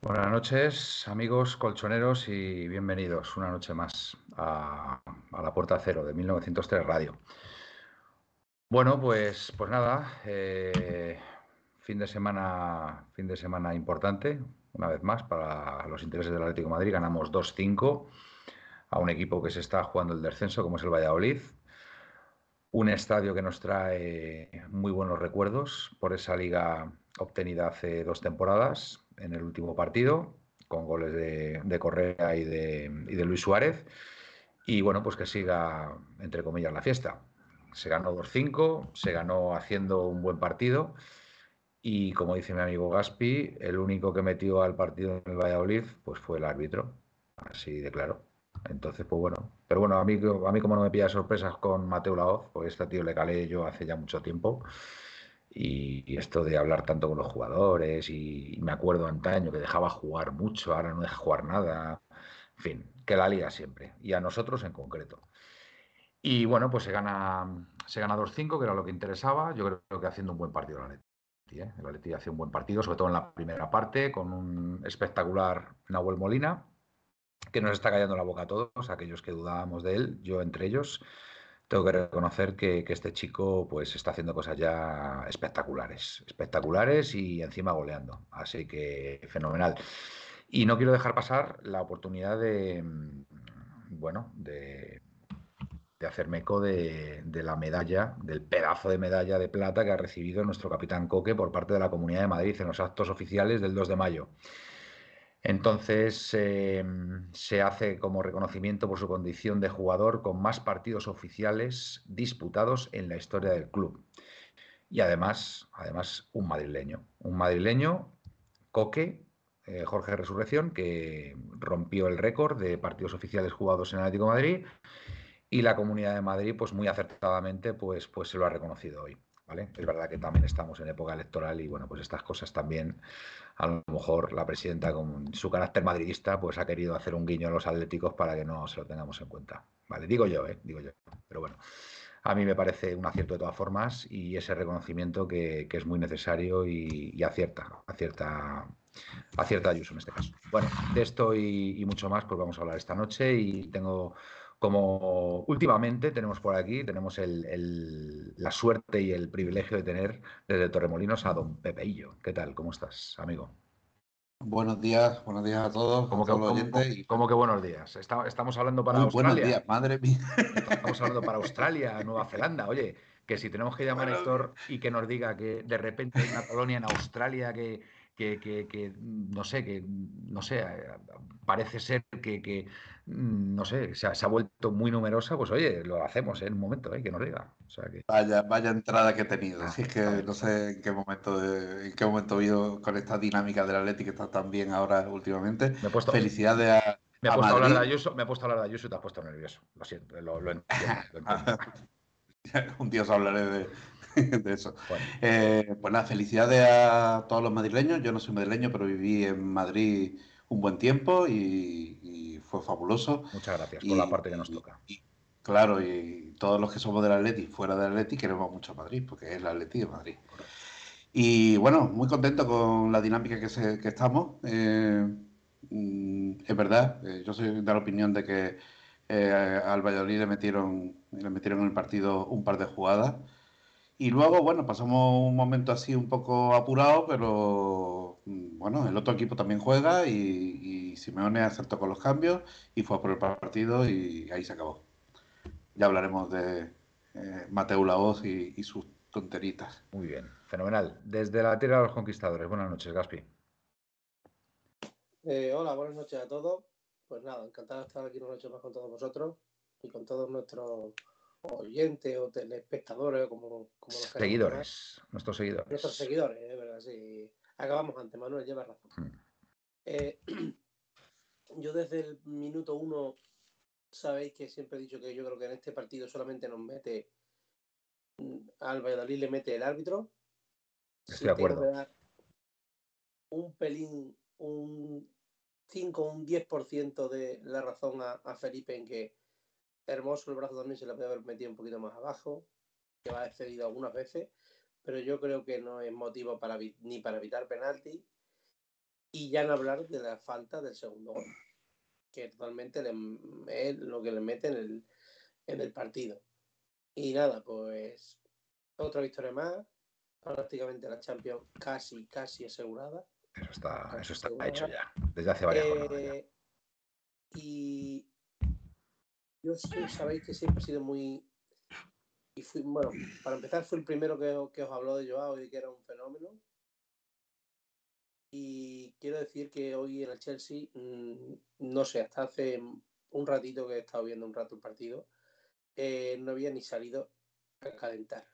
[0.00, 6.84] Buenas noches, amigos colchoneros, y bienvenidos una noche más a, la Puerta Cero de 1903
[6.84, 7.16] Radio.
[8.68, 11.20] Bueno, pues, pues nada, eh,
[11.82, 14.40] fin de semana, fin de semana importante,
[14.72, 16.92] una vez más, para los intereses del Atlético Madrid.
[16.92, 18.08] Ganamos 2-5
[18.90, 21.40] a un equipo que se está jugando el descenso, como es el Valladolid.
[22.72, 29.04] Un estadio que nos trae muy buenos recuerdos por esa liga obtenida hace dos temporadas,
[29.22, 30.36] en el último partido,
[30.68, 33.84] con goles de, Correa y de, y de, Luis Suárez.
[34.66, 37.22] Y bueno, pues que siga, entre comillas, la fiesta.
[37.72, 40.94] Se ganó 2-5, se ganó haciendo un buen partido.
[41.82, 45.84] Y como dice mi amigo Gaspi, el único que metió al partido en el Valladolid
[46.04, 46.94] pues fue el árbitro.
[47.36, 48.22] Así de claro.
[48.68, 49.50] Entonces, pues bueno.
[49.66, 52.72] Pero bueno, a mí, a mí como no me pilla sorpresas con Mateo Laoz, pues
[52.72, 54.62] este tío le calé yo hace ya mucho tiempo.
[55.54, 60.32] Y, esto de hablar tanto con los jugadores, y, me acuerdo antaño que dejaba jugar
[60.32, 62.02] mucho, ahora no deja jugar nada,
[62.58, 65.20] en fin, que la liga siempre, y a nosotros en concreto.
[66.22, 70.00] Y bueno, pues se gana, se gana 2-5, que era lo que interesaba, yo creo
[70.00, 71.60] que haciendo un buen partido el Atleti.
[71.60, 71.74] ¿eh?
[71.78, 76.16] El hace un buen partido, sobre todo en la primera parte, con un espectacular Nahuel
[76.16, 76.64] Molina,
[77.50, 80.66] que nos está callando la boca a todos, aquellos que dudábamos de él, yo entre
[80.66, 81.02] ellos
[81.72, 87.72] tengo que reconocer que, este chico pues está haciendo cosas ya espectaculares, espectaculares y encima
[87.72, 88.26] goleando.
[88.30, 89.74] Así que fenomenal.
[90.48, 92.84] Y no quiero dejar pasar la oportunidad de,
[93.88, 95.00] bueno, de,
[95.98, 99.96] de hacerme eco de, de, la medalla, del pedazo de medalla de plata que ha
[99.96, 103.62] recibido nuestro capitán Coque por parte de la Comunidad de Madrid en los actos oficiales
[103.62, 104.28] del 2 de mayo.
[105.42, 106.84] Entonces eh,
[107.32, 113.08] se hace como reconocimiento por su condición de jugador con más partidos oficiales disputados en
[113.08, 114.04] la historia del club.
[114.88, 118.12] Y además, además un madrileño, un madrileño,
[118.70, 119.26] Coque,
[119.66, 124.66] eh, Jorge Resurrección, que rompió el récord de partidos oficiales jugados en Atlético Madrid
[125.50, 129.16] y la Comunidad de Madrid, pues muy acertadamente, pues, pues se lo ha reconocido hoy.
[129.46, 129.68] ¿Vale?
[129.76, 133.00] Es verdad que también estamos en época electoral y bueno, pues estas cosas también,
[133.56, 137.48] a lo mejor la presidenta con su carácter madridista, pues ha querido hacer un guiño
[137.48, 139.64] a los atléticos para que no se lo tengamos en cuenta.
[139.88, 140.58] Vale, digo yo, ¿eh?
[140.62, 140.90] digo yo.
[141.28, 141.56] Pero bueno,
[142.24, 145.86] a mí me parece un acierto de todas formas y ese reconocimiento que, que es
[145.86, 148.68] muy necesario y, y, acierta, acierta,
[149.36, 150.32] acierta Ayuso en este caso.
[150.50, 154.14] Bueno, de esto y, y mucho más, pues vamos a hablar esta noche y tengo
[154.62, 160.22] como últimamente tenemos por aquí, tenemos el, el, la suerte y el privilegio de tener
[160.46, 162.14] desde Torremolinos a don Pepeillo.
[162.22, 162.54] ¿Qué tal?
[162.54, 163.50] ¿Cómo estás, amigo?
[164.38, 166.08] Buenos días, buenos días a todos.
[166.08, 167.04] ¿Cómo que, y...
[167.06, 167.96] ¿cómo que, buenos días?
[167.96, 169.32] Está, estamos hablando para Muy Australia.
[169.32, 170.20] Buenos días, madre mía.
[170.70, 172.68] Estamos hablando para Australia, Nueva Zelanda.
[172.68, 172.94] Oye,
[173.26, 176.28] que si tenemos que llamar a Héctor y que nos diga que de repente hay
[176.30, 177.80] una colonia en Australia que,
[178.16, 180.64] que, que, que, no sé, que no sé,
[181.44, 182.66] parece ser que, que
[183.06, 186.46] no sé, se ha, se ha, vuelto muy numerosa, pues oye, lo hacemos ¿eh?
[186.46, 187.02] en un momento, ¿eh?
[187.02, 187.52] que nos diga.
[187.66, 188.02] O sea, que...
[188.06, 189.62] vaya, vaya entrada que he tenido.
[189.62, 192.96] Así es que no sé en qué momento de, en qué momento he ido con
[192.96, 195.70] esta dinámica del Atlético que está tan bien ahora últimamente.
[195.82, 196.98] Me he puesto, Felicidades a.
[197.22, 198.90] Me he, puesto a, hablar de Ayuso, me he puesto a hablar de Ayuso y
[198.90, 199.60] te has puesto nervioso.
[199.76, 200.94] Lo siento, lo, lo entiendo.
[201.12, 201.58] Lo entiendo.
[202.78, 203.68] un día os hablaré
[204.14, 204.74] de, de eso.
[204.88, 205.04] Bueno.
[205.20, 208.02] Eh, pues nada, felicidades a todos los madrileños.
[208.02, 210.18] Yo no soy madrileño, pero viví en Madrid
[210.48, 213.24] un buen tiempo y, y fue fabuloso.
[213.32, 214.80] Muchas gracias por la parte que nos toca.
[215.42, 219.04] Claro, y todos los que somos del Atleti, fuera del Atleti, queremos mucho a Madrid,
[219.08, 220.16] porque es el Atleti de Madrid.
[221.12, 224.36] Y bueno, muy contento con la dinámica que, se, que estamos.
[224.44, 225.04] Eh,
[226.46, 228.58] es verdad, eh, yo soy de la opinión de que
[229.12, 233.16] eh, al Valladolid le metieron, le metieron en el partido un par de jugadas.
[233.98, 239.36] Y luego, bueno, pasamos un momento así un poco apurado, pero bueno, el otro equipo
[239.36, 240.12] también juega y,
[240.92, 242.42] y Simeone acertó con los cambios
[242.74, 244.84] y fue a por el partido y ahí se acabó.
[245.74, 246.72] ya hablaremos de
[247.14, 249.84] eh, Mateo Laoz y, y sus tonteritas.
[249.92, 251.00] Muy bien, fenomenal.
[251.04, 252.48] Desde la tierra de los conquistadores.
[252.48, 253.22] Buenas noches, Gaspi.
[255.24, 256.71] Eh, hola, buenas noches a todos.
[257.12, 259.36] Pues nada, encantado de estar aquí una noche más con todos vosotros
[259.82, 260.94] y con todos nuestros
[261.42, 265.68] oyentes o telespectadores, como, como los Seguidores, nuestros seguidores.
[265.68, 267.30] Nuestros seguidores, es verdad, sí.
[267.58, 268.90] Acabamos antes, Manuel, lleva razón.
[268.96, 269.10] Hmm.
[269.84, 270.20] Eh,
[271.58, 273.16] yo desde el minuto uno
[273.90, 277.10] sabéis que siempre he dicho que yo creo que en este partido solamente nos mete
[278.16, 280.10] mm, al Valladolid le mete el árbitro.
[281.06, 281.88] Estoy de tengo acuerdo.
[283.28, 285.11] un pelín, un
[285.72, 289.16] 5 un 10% de la razón a, Felipe en que
[289.86, 292.46] Hermoso el brazo también se le puede haber metido un poquito más abajo,
[293.02, 294.28] que va excedido algunas veces,
[294.82, 298.04] pero yo creo que no es motivo para ni para evitar penalti
[299.10, 301.24] y ya no hablar de la falta del segundo gol,
[302.12, 302.92] que totalmente le-
[303.48, 304.84] es lo que le mete en el,
[305.46, 306.22] en el partido.
[306.94, 308.20] Y nada, pues
[308.76, 309.66] otra victoria más,
[310.20, 313.04] prácticamente la Champions casi, casi asegurada.
[313.34, 315.92] Eso está, eso está hecho ya, desde hace varias jornadas.
[315.92, 316.30] Eh,
[317.34, 318.06] y
[319.42, 321.24] yo sabéis que siempre he sido muy.
[322.34, 322.90] Y fui, bueno,
[323.22, 325.82] para empezar, fui el primero que, que os habló de Joao y que era un
[325.82, 326.38] fenómeno.
[328.30, 332.62] Y quiero decir que hoy en el Chelsea, mm, no sé, hasta hace
[333.10, 335.06] un ratito que he estado viendo un rato el partido,
[335.76, 337.10] eh, no había ni salido
[337.60, 338.26] a calentar.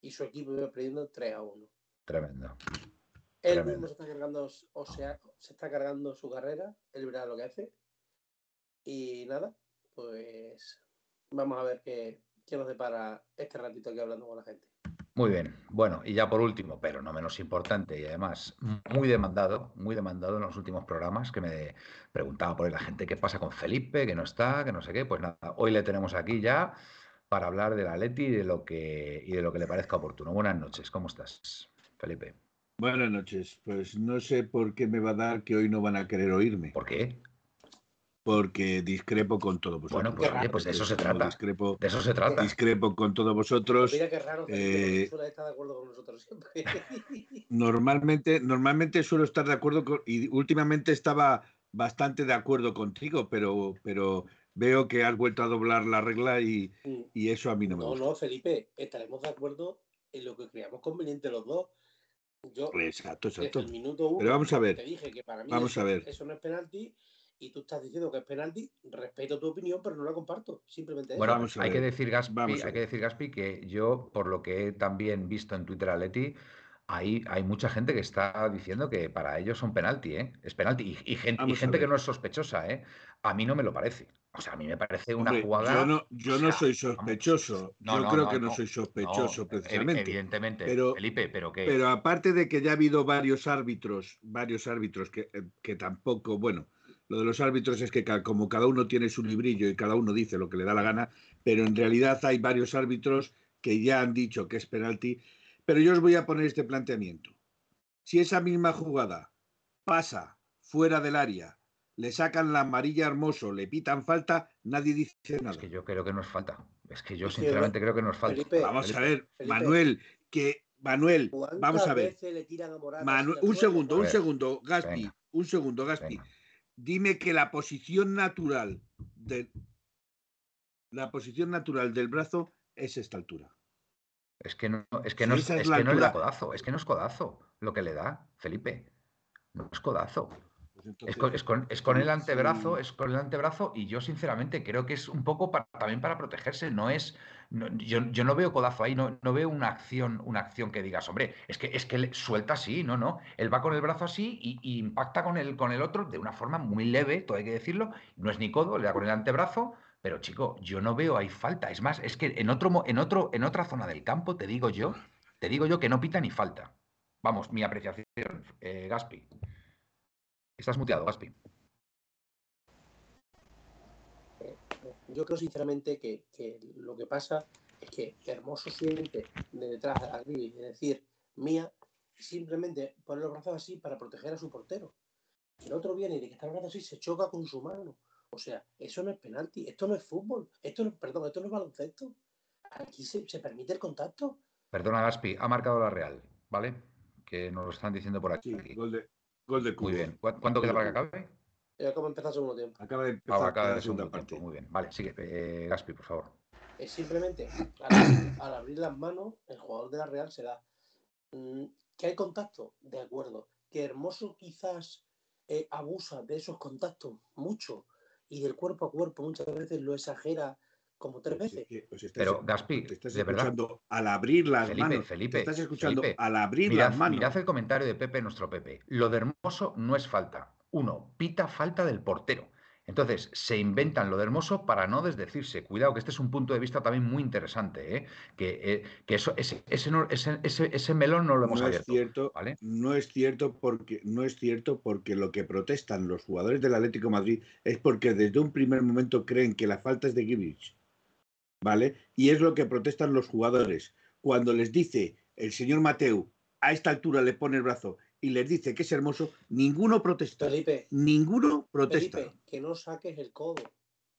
[0.00, 1.68] Y su equipo iba perdiendo 3 a 1.
[2.04, 2.56] Tremendo.
[3.42, 3.72] Él Tremendo.
[3.72, 7.44] mismo se está cargando, o sea, se está cargando su carrera, él verá lo que
[7.44, 7.72] hace.
[8.84, 9.54] Y nada,
[9.94, 10.82] pues
[11.30, 14.66] vamos a ver qué, qué nos depara este ratito aquí hablando con la gente.
[15.14, 15.56] Muy bien.
[15.68, 18.56] Bueno, y ya por último, pero no menos importante y además
[18.94, 21.74] muy demandado, muy demandado en los últimos programas que me
[22.12, 24.92] preguntaba por ahí la gente qué pasa con Felipe, que no está, que no sé
[24.92, 25.04] qué.
[25.06, 26.72] Pues nada, hoy le tenemos aquí ya
[27.28, 30.32] para hablar del Atleti y de lo que y de lo que le parezca oportuno.
[30.32, 31.68] Buenas noches, ¿cómo estás,
[31.98, 32.47] Felipe?
[32.80, 33.60] Buenas noches.
[33.64, 36.30] Pues no sé por qué me va a dar que hoy no van a querer
[36.30, 37.16] oírme, ¿Por qué?
[38.22, 40.14] porque discrepo con todos vosotros.
[40.14, 41.24] Bueno, pues, oye, pues de eso se trata.
[41.26, 42.40] Discrepo, De eso se trata.
[42.40, 43.92] discrepo con todos vosotros.
[43.92, 46.48] Mira qué raro, Felipe, eh, estar de acuerdo con nosotros siempre.
[47.48, 51.42] Normalmente, normalmente suelo estar de acuerdo con, y últimamente estaba
[51.72, 56.70] bastante de acuerdo contigo, pero, pero veo que has vuelto a doblar la regla y,
[57.12, 58.04] y eso a mí no me no, gusta.
[58.04, 59.80] no, Felipe, estaremos de acuerdo
[60.12, 61.66] en lo que creamos conveniente los dos.
[62.54, 63.60] Yo, Exacto, desde exacto.
[63.60, 64.76] el minuto uno, Pero vamos a ver.
[64.76, 66.02] te dije que para mí Vamos eso, a ver.
[66.06, 66.94] eso no es penalti
[67.40, 68.70] y tú estás diciendo que es penalti.
[68.84, 70.62] Respeto tu opinión, pero no la comparto.
[70.66, 71.18] Simplemente eso.
[71.18, 74.42] Bueno, Vamos hay que decir, Gaspi, Vamos hay que decir, Gaspi, que yo, por lo
[74.42, 76.34] que he también visto en Twitter a Leti,
[76.86, 80.32] hay, hay mucha gente que está diciendo que para ellos son penalti, ¿eh?
[80.42, 80.96] Es penalti.
[81.04, 82.84] Y, y gente, y que no es sospechosa, ¿eh?
[83.22, 84.08] A mí no me lo parece.
[84.38, 85.74] O sea, a mí me parece una Hombre, jugada.
[85.74, 87.74] yo no, yo o no sea, soy sospechoso.
[87.80, 90.02] no, yo no, creo no, que no, soy sospechoso, No, precisamente.
[90.02, 91.64] Evidentemente, Pero- Felipe, pero que.
[91.66, 96.38] Pero aparte de que ya ha habido varios árbitros, varios árbitros que, eh, que tampoco,
[96.38, 96.68] bueno,
[97.08, 100.12] lo de los árbitros es que como cada uno tiene su librillo y cada uno
[100.12, 101.10] dice lo que le da la gana,
[101.42, 105.20] pero en realidad hay varios árbitros que ya han dicho que es penalti.
[105.64, 107.30] Pero yo os voy a poner este planteamiento.
[108.04, 109.32] Si esa misma jugada
[109.84, 111.57] pasa fuera del área,
[111.98, 115.50] le sacan la amarilla hermoso, le pitan falta, nadie dice nada.
[115.50, 116.64] Es que yo creo que nos falta.
[116.88, 118.36] Es que yo Es que, sinceramente creo que nos falta.
[118.36, 119.46] Felipe, Vamos a ver, Felipe.
[119.46, 120.00] Manuel,
[120.30, 122.16] que Manuel, ¿Cuántas vamos a ver.
[122.22, 125.16] le tiran a Morata Manu- sin un segundo, un segundo, Gaspi, venga.
[125.32, 126.16] un segundo, Gaspi.
[126.18, 126.26] Venga.
[126.76, 128.80] Dime que la posición natural
[129.16, 129.50] de
[130.90, 133.50] la posición natural del brazo es esta altura.
[134.38, 136.12] Es que no, es que Si no, es, esa es que no le da altura.
[136.12, 138.86] codazo, es que no es codazo lo que le da, Felipe.
[139.54, 140.30] No es codazo.
[140.82, 144.00] Pues Es con, es con- es con el antebrazo, es con el antebrazo y yo
[144.00, 147.16] sinceramente creo que es un poco para- también para protegerse, no es,
[147.50, 150.82] no- yo, yo no veo codazo ahí, no, no veo una acción, una acción que
[150.82, 153.80] digas, hombre, es que es que le suelta así, no, no, él va con el
[153.80, 157.20] brazo así y, y impacta con el, con el otro de una forma muy leve,
[157.22, 160.56] todo hay que decirlo, no es ni codo, le da con el antebrazo, pero chico,
[160.60, 163.64] yo no veo ahí falta, es más, es que en otro, en otro, en otra
[163.64, 164.94] zona del campo, te digo yo,
[165.38, 166.72] te digo yo que no pita ni falta.
[167.22, 168.04] Vamos, mi apreciación,
[168.60, 169.26] eh, Gaspi.
[170.58, 171.32] Estás muteado, Gaspi.
[175.08, 177.46] Yo creo sinceramente que, que lo que pasa
[177.80, 181.04] es que Hermoso siente de detrás a Grilli, es decir,
[181.36, 181.72] Mía,
[182.16, 184.94] simplemente pone los brazos así para proteger a su portero.
[185.64, 187.96] El otro viene y de que está el brazo así se choca con su mano.
[188.30, 191.46] O sea, eso no es penalti, esto no es fútbol, esto no, perdón, esto no
[191.46, 192.14] es baloncesto.
[192.72, 194.40] Aquí se, se permite el contacto.
[194.68, 196.74] Perdona, Gaspi, ha marcado la Real, ¿vale?
[197.24, 198.54] Que nos lo están diciendo por aquí.
[198.60, 199.08] Sí, gol de,
[199.48, 199.88] gol de Muy Cubo.
[199.88, 200.18] bien.
[200.20, 201.28] ¿Cu- ¿Cuánto queda para que acabe?
[201.78, 202.82] Ya como empezar el segundo tiempo.
[202.82, 204.34] Acaba de empezar Ah, acaba la el segundo segunda tiempo.
[204.36, 204.44] parte.
[204.44, 204.66] Muy bien.
[204.70, 205.14] Vale, sigue.
[205.16, 206.24] Eh, Gaspi, por favor.
[206.78, 207.48] Es simplemente
[207.80, 210.62] al, al abrir las manos, el jugador de la Real se da.
[211.32, 211.64] Mm,
[211.96, 212.74] ¿Que hay contacto?
[212.80, 213.48] De acuerdo.
[213.70, 215.04] ¿Que Hermoso quizás
[215.48, 217.86] eh, abusa de esos contactos mucho
[218.28, 220.58] y del cuerpo a cuerpo muchas veces lo exagera
[220.98, 221.86] como tres Pues es veces?
[221.88, 223.42] pues Pero, Gaspi, te estás de verdad.
[223.44, 225.06] escuchando al abrir las Felipe, manos.
[225.06, 227.16] Felipe, te estás escuchando Felipe, al abrir Mirad, las manos.
[227.18, 228.80] mirad el comentario de Pepe, nuestro Pepe.
[228.86, 230.54] Lo de Hermoso no es falta.
[230.70, 232.48] Uno, pita falta del portero.
[232.86, 235.62] Entonces, se inventan lo de Hermoso para no desdecirse.
[235.64, 238.06] Cuidado, que este es un punto de vista también muy interesante, ¿eh?
[238.36, 241.84] que, eh, que eso, ese, ese, no- ese- ese- melón no lo hemos no es
[241.84, 242.56] cierto, ¿vale?
[242.60, 247.06] no es cierto porque no es cierto porque lo que protestan los jugadores del Atlético
[247.08, 250.76] de Madrid es porque desde un primer momento creen que la falta es de Gibrich,
[251.60, 251.96] ¿vale?
[252.16, 256.90] Y es lo que protestan los jugadores cuando les dice el señor Mateu a esta
[256.90, 261.68] altura le pone el brazo y les dice que es hermoso, ninguno protesta, Felipe, ninguno
[261.70, 262.18] protesta.
[262.18, 263.62] Felipe, que no saques el codo.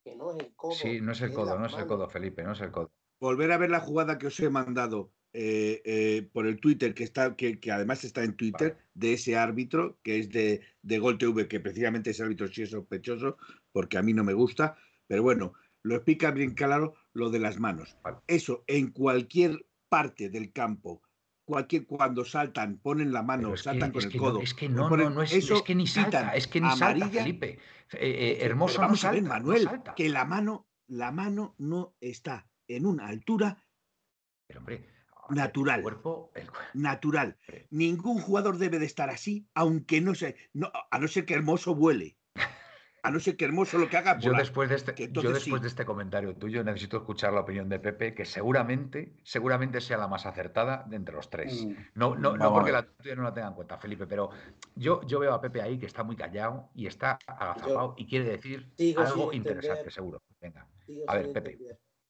[0.04, 0.72] Que no es el codo.
[0.72, 2.92] Sí, no es el codo, no es el codo, Felipe, no es el codo.
[3.20, 7.04] volver a ver la jugada que os he mandado eh, eh, por el Twitter, que
[7.04, 8.86] está, que, que además está en Twitter, Vale.
[8.94, 12.70] de ese árbitro, que es de, de Gol TV, que precisamente ese árbitro sí es
[12.70, 13.38] sospechoso,
[13.74, 14.78] porque a mí no me gusta,
[15.08, 15.54] pero bueno,
[15.84, 17.98] lo explica bien claro lo de las manos.
[18.28, 21.02] Eso en cualquier parte del campo,
[21.46, 24.34] cualquier cuando saltan, ponen la mano, que, saltan con el codo.
[24.36, 26.62] no, es que no, no, ponen- no es, eso es que ni salta, es que
[26.62, 27.24] ni salta, amarilla.
[27.24, 27.60] Felipe.
[27.94, 29.96] Eh, eh, hermoso no vamos a ver, no Manuel, salta.
[29.96, 33.64] que la mano, la mano no está en una altura
[34.48, 34.88] Pero, hombre,
[35.32, 35.78] Natural.
[35.80, 36.68] El cuerpo, el cuerpo.
[36.74, 37.38] natural.
[37.70, 41.74] Ningún jugador debe de estar así, aunque no se, no, a no ser que Hermoso
[41.76, 42.18] vuele.
[43.04, 44.42] A no ser que Hermoso lo que haga Yo volar.
[44.42, 45.60] después de este, que yo después sí.
[45.62, 50.08] de este comentario tuyo necesito escuchar la opinión de Pepe, que seguramente, seguramente sea la
[50.08, 51.66] más acertada de entre los tres.
[51.66, 54.30] Mm, No, no, no porque la tuya no la tenga en cuenta, Felipe, pero
[54.76, 58.26] yo, yo veo a Pepe ahí que está muy callado y está agazapado y quiere
[58.26, 59.94] decir algo interesante, entender.
[59.94, 60.22] seguro.
[60.42, 60.68] Venga.
[61.08, 61.58] A ver, sin Pepe.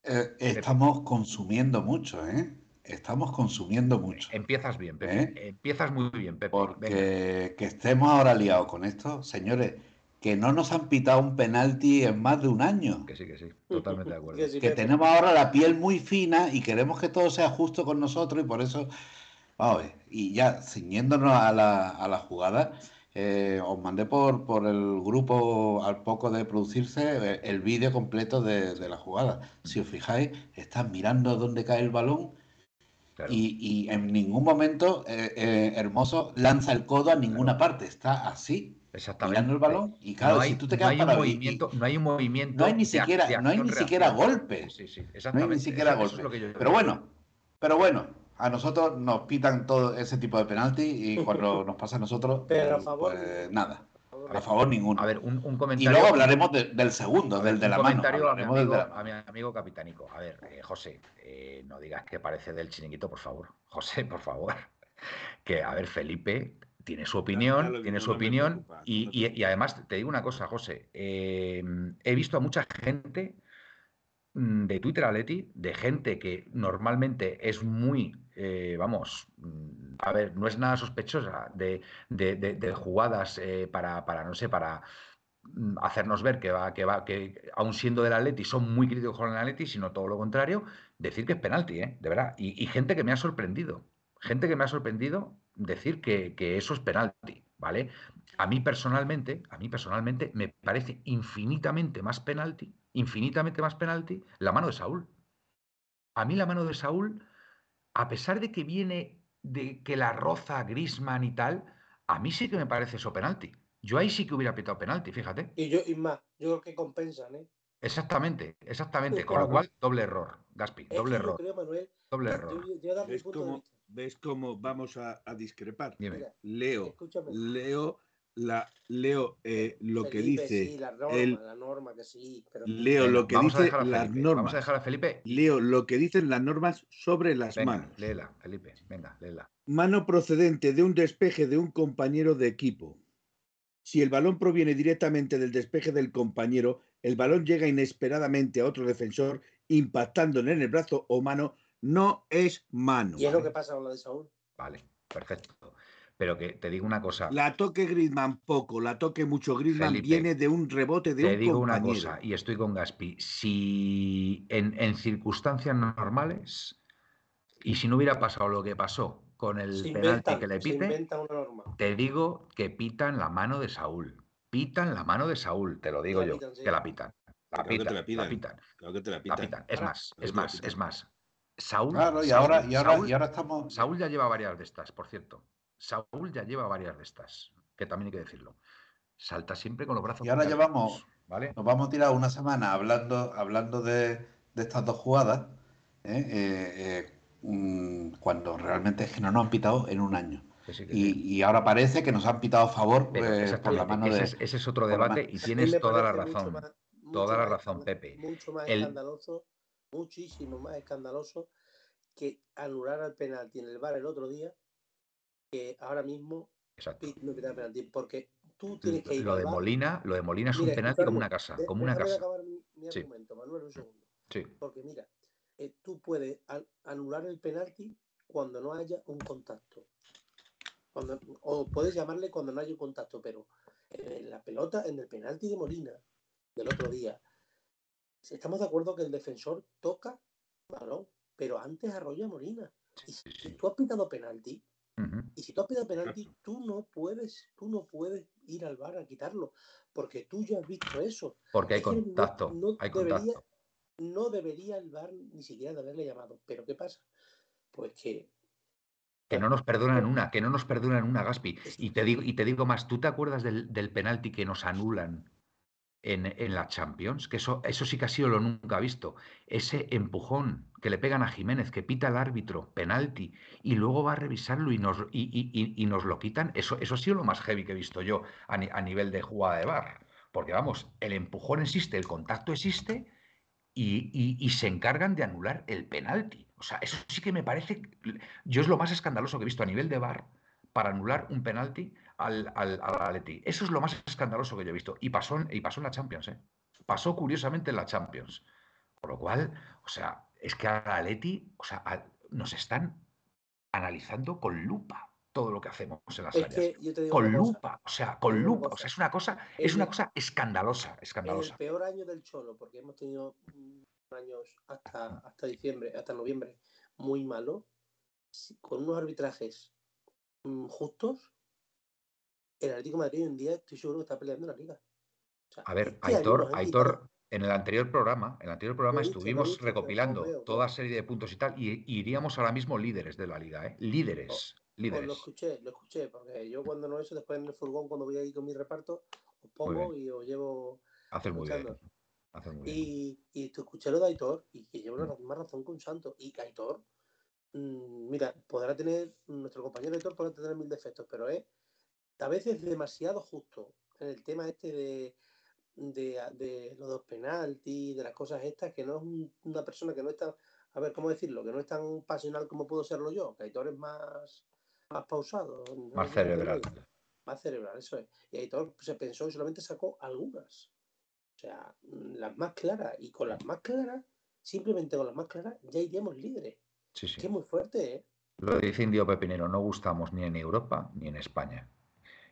[0.03, 2.53] Eh, estamos consumiendo mucho, ¿eh?
[2.83, 4.29] Estamos consumiendo mucho.
[4.31, 5.49] Empiezas bien, Pepe.
[5.49, 6.57] Empiezas muy bien, Pepe.
[6.79, 6.95] Venga.
[7.55, 9.75] Que estemos ahora liados con esto, señores,
[10.19, 13.05] que no nos han pitado un penalti en más de un año.
[13.05, 13.49] Que sí, que sí.
[13.69, 14.37] Totalmente de acuerdo.
[14.37, 14.81] Que sí, Que Pepe.
[14.83, 18.47] tenemos ahora la piel muy fina y queremos que todo sea justo con nosotros y
[18.47, 18.87] por eso,
[19.57, 22.73] vamos a ver, y ya ciñéndonos a la, a la jugada,
[23.15, 28.41] eh, os mandé por, por el grupo al poco de producirse eh, el vídeo completo
[28.41, 29.41] de, de la jugada.
[29.63, 32.33] Si os fijáis, están mirando dónde cae el balón
[33.15, 33.33] Claro.
[33.33, 38.27] y, y en ningún momento eh, eh, Hermoso lanza el codo a ninguna parte, está
[38.29, 39.41] así, Exactamente.
[39.41, 41.25] mirando el balón y claro, no hay, si tú te no quedas hay un parado
[41.25, 42.57] y- y- movimiento, no hay un movimiento.
[42.59, 44.69] no hay ni de siquiera, de no hay ni siquiera golpe.
[44.69, 45.55] Sí, sí, No hay exactamente.
[45.55, 46.23] ni siquiera Eso- eso es golpe.
[46.23, 47.03] lo que yo Pero bueno,
[47.59, 51.95] pero bueno, a nosotros nos pitan todo ese tipo de penalti y cuando nos pasa
[51.95, 53.85] a nosotros, Pero a pues, favor, pues, nada,
[54.31, 55.01] a favor ninguno.
[55.01, 55.91] A ver, un, un y comentario.
[55.91, 57.89] luego hablaremos de- del segundo, ver, del de la mano.
[58.01, 60.07] comentario a mi, amigo, de la- a mi amigo Capitánico.
[60.13, 63.47] A ver, eh, José, eh, no digas que parece del chiringuito, por favor.
[63.69, 64.53] José, por favor.
[65.43, 66.53] Que, a ver, Felipe
[66.89, 68.53] tiene su opinión, tiene su opinión.
[68.53, 70.89] preocupa, Y, no te y- y además, te digo una cosa, José.
[70.93, 71.63] eh,
[72.03, 73.35] he visto a mucha gente
[74.33, 80.35] mm, de Twitter Aleti, de gente que normalmente es muy, eh, vamos, mm, a ver,
[80.37, 84.81] no es nada sospechosa de, de- de- de jugadas eh, para, para, no sé, para
[85.43, 89.17] mm, hacernos ver que va, que va, que aun siendo del Atleti son muy críticos
[89.17, 90.65] con el Atleti, sino todo lo contrario,
[90.97, 91.97] decir que es penalti, ¿eh?
[91.99, 92.35] de verdad.
[92.37, 93.85] Y, y gente que me ha sorprendido,
[94.19, 97.89] gente que me ha sorprendido decir que, que eso es penalti, ¿vale?
[98.37, 104.51] A mí personalmente, a mí personalmente me parece infinitamente más penalti, infinitamente más penalti la
[104.51, 105.07] mano de Saúl.
[106.15, 107.23] A mí la mano de Saúl,
[107.93, 111.65] a pesar de que viene de que la roza Grisman y tal,
[112.07, 113.51] a mí sí que me parece eso penalti.
[113.81, 115.51] Yo ahí sí que hubiera pitado penalti, fíjate.
[115.55, 117.47] Y yo, y más, yo creo que compensan, ¿eh?
[117.81, 119.25] Exactamente, exactamente.
[119.25, 122.65] Con lo cual, doble error, Gaspi, doble que yo error, creo, Manuel, doble yo, error.
[122.65, 124.55] yo, yo ¿Ves cómo, vista.
[124.55, 125.95] ¿Ves cómo vamos a, a discrepar?
[125.99, 127.31] Mira, Leo, escúchame.
[127.31, 127.99] leo,
[128.35, 132.45] la, leo eh, lo que dice, Sí, la norma, el- la norma que sí.
[132.51, 132.65] Pero...
[132.67, 134.35] leo lo que vamos dice las normas.
[134.35, 135.21] Vamos a dejar a Felipe.
[135.25, 137.99] Leo lo que dicen las normas sobre las Venga, manos.
[137.99, 138.73] léela, Felipe.
[138.87, 139.49] Venga, léela.
[139.65, 142.97] Mano procedente de un despeje de un compañero de equipo.
[143.83, 148.85] Si el balón proviene directamente del despeje del compañero, el balón llega inesperadamente a otro
[148.85, 153.17] defensor, impactándole en el brazo o mano, no es mano.
[153.17, 154.29] Y es lo que pasa con la de Saúl.
[154.57, 155.73] Vale, perfecto.
[156.17, 157.29] Pero que te digo una cosa.
[157.31, 161.33] La toque Griezmann poco, la toque mucho Griezmann Felipe, viene de un rebote de Te
[161.35, 163.15] un digo una cosa, y estoy con Gaspi.
[163.19, 166.81] Si en, en circunstancias normales,
[167.63, 170.59] y si no hubiera pasado lo que pasó con el Se penalti inventan, que le
[170.59, 171.07] pite,
[171.77, 174.25] te digo que pitan la mano de Saúl.
[174.49, 176.63] Pitan la mano de Saúl, te lo digo La yo, pitan, sí.
[176.63, 177.11] que la pitan.
[177.51, 178.29] La Claro que te pitan, la la pitan.
[178.29, 179.39] pitan, Claro que te la la pitan.
[179.45, 179.65] pitan.
[179.67, 181.07] Es más, es te más, es más.
[181.59, 183.73] Saúl, Claro, y Saúl, ahora, y ahora, Saúl, y ahora estamos.
[183.73, 185.43] Saúl ya lleva varias de estas, por cierto.
[185.77, 188.55] Saúl ya lleva varias de estas, que también hay que decirlo.
[189.17, 191.53] Salta siempre con los brazos Y ahora llevamos- ¿vale?
[191.55, 194.15] Nos vamos a tirar una semana hablando, hablando de,
[194.53, 195.47] de estas dos jugadas,
[196.03, 196.25] ¿eh?
[196.29, 200.43] Eh, eh, mm, cuando realmente es que no nos han pitado en un año.
[200.65, 200.85] Sí, sí.
[200.89, 204.17] Y, y ahora parece que nos han pitado a favor por la exactamente, mano ese,
[204.17, 204.23] de.
[204.23, 206.53] es, ese es otro debate y tienes toda la razón.
[206.53, 206.73] más-
[207.11, 208.17] toda la razón, Pepe.
[208.19, 209.45] Mucho más El- escandaloso,
[209.91, 211.49] muchísimo más escandaloso
[212.15, 214.55] que anular al penalti en el bar el otro día,
[215.51, 217.07] que ahora mismo Exacto.
[217.21, 219.45] no pitar penalti, porque tú tienes que ir Lo de.
[219.45, 222.15] Molina, lo de Molina es un penalti como una casa, como una casa.
[222.15, 222.99] acabar mi, mi Sí.
[222.99, 224.05] argumento, Manuel, un segundo.
[224.29, 225.07] Sí, Porque mira,
[225.57, 229.87] eh, tú puedes an- anular el penalti cuando no haya un contacto.
[230.93, 233.47] Cuando, o puedes llamarle cuando no haya un contacto, pero
[233.89, 236.03] en la pelota, en el penalti de Molina
[236.55, 237.21] del otro día,
[238.35, 240.19] estamos de acuerdo que el defensor toca
[240.67, 242.71] balón, pero antes arrolla a Molina.
[243.07, 244.61] Y si tú has pitado penalti,
[245.35, 248.97] y si tú has pitado penalti, tú no puedes, tú no puedes ir al bar
[248.97, 249.53] a quitarlo,
[249.93, 251.37] porque tú ya has visto eso.
[251.53, 253.45] Porque hay no- contacto, no hay debería- contacto.
[253.99, 256.39] no debería el VAR ni siquiera de haberle llamado.
[256.45, 256.99] ¿Pero qué pasa?
[257.71, 258.29] Pues que
[259.29, 261.57] Que no nos perdonan una, que no nos perdonan una, Gaspi.
[261.77, 264.65] Y te digo, y te digo más, ¿tú te acuerdas del, del penalti que nos
[264.65, 265.31] anulan
[266.01, 267.27] en, en la Champions?
[267.27, 269.15] Que eso, eso sí que ha sido lo nunca visto.
[269.47, 274.13] Ese empujón que le pegan a Jiménez, que pita el árbitro, penalti, y luego va
[274.13, 276.51] a revisarlo y nos, y, y- y- nos lo quitan.
[276.55, 279.21] Eso, eso ha sido lo más heavy que he visto yo a, a nivel de
[279.21, 280.05] jugada de bar.
[280.31, 283.11] Porque vamos, el empujón existe, el contacto existe,
[283.73, 286.47] y, se encargan de anular el penalti.
[286.57, 287.81] O sea, eso sí que me parece.
[288.45, 290.25] Yo es lo más escandaloso que he visto a nivel de VAR
[290.73, 293.41] para anular un penalti al, al, al Atleti.
[293.45, 294.95] Eso es lo más escandaloso que yo he visto.
[294.99, 296.39] Y pasó en, y pasó en la Champions, ¿eh?
[296.85, 298.43] Pasó curiosamente en la Champions.
[299.01, 301.83] Por lo cual, o sea, es que al Atleti, o sea,
[302.29, 303.05] nos están
[303.71, 306.55] analizando con lupa todo lo que hacemos en las es áreas.
[306.75, 308.67] que yo te digo Con cosa, lupa, o sea, con lupa.
[308.71, 311.57] O sea, es una cosa, es una el- cosa escandalosa, en el escandalosa.
[311.57, 313.83] peor año del Cholo, porque hemos tenido mm,
[314.15, 316.55] años hasta, hasta diciembre, hasta noviembre,
[316.97, 317.67] muy malo,
[318.59, 319.71] con unos arbitrajes
[320.43, 321.31] mm, justos,
[322.59, 324.81] el Atlético de Madrid hoy en día estoy seguro que está peleando en la liga.
[325.49, 329.01] O sea, A ver, este Aitor, Aitor, en el anterior programa, en el anterior programa
[329.01, 332.51] Lo lo estuvimos recopilando veo, toda serie de puntos y tal, y, y iríamos ahora
[332.51, 333.75] mismo líderes de la liga, ¿eh?
[333.79, 335.11] Líderes, Pues lo líderes.
[335.13, 338.33] escuché, lo escuché, porque yo cuando no eso, después en el furgón, cuando voy ahí
[338.33, 339.03] con mi reparto,
[339.41, 341.77] os pongo y os llevo Haces muy bien.
[342.33, 342.77] Haces muy bien.
[342.77, 345.17] Y, y te escuché lo de Aitor y que llevo la Mm.
[345.17, 346.15] misma razón con Santos.
[346.17, 346.83] Y que Aitor,
[347.53, 351.43] mm, mira, podrá tener, nuestro compañero Aitor podrá tener mil defectos, pero es
[352.19, 355.15] a veces demasiado justo en el tema este de,
[355.75, 359.93] de, de los dos penaltis, de las cosas estas, que no es un- una persona
[359.93, 360.35] que no está,
[360.73, 361.43] a ver, ¿cómo decirlo?
[361.43, 364.45] Que no es tan pasional como puedo serlo yo, que Aitor es más,
[364.89, 365.63] más pausado.
[365.93, 366.61] Más cerebral.
[367.25, 368.07] más cerebral, eso es.
[368.31, 370.71] Y Aitor se pensó y solamente sacó algunas.
[371.35, 371.73] O sea,
[372.15, 372.95] las más claras.
[372.99, 374.03] Y con las más claras,
[374.41, 376.57] simplemente con las más claras, ya iríamos líderes.
[376.93, 377.29] Sí, Que es sí.
[377.29, 378.05] muy fuerte, ¿eh?
[378.39, 381.69] Lo dice Indio Pepinero, no gustamos ni en Europa ni en España.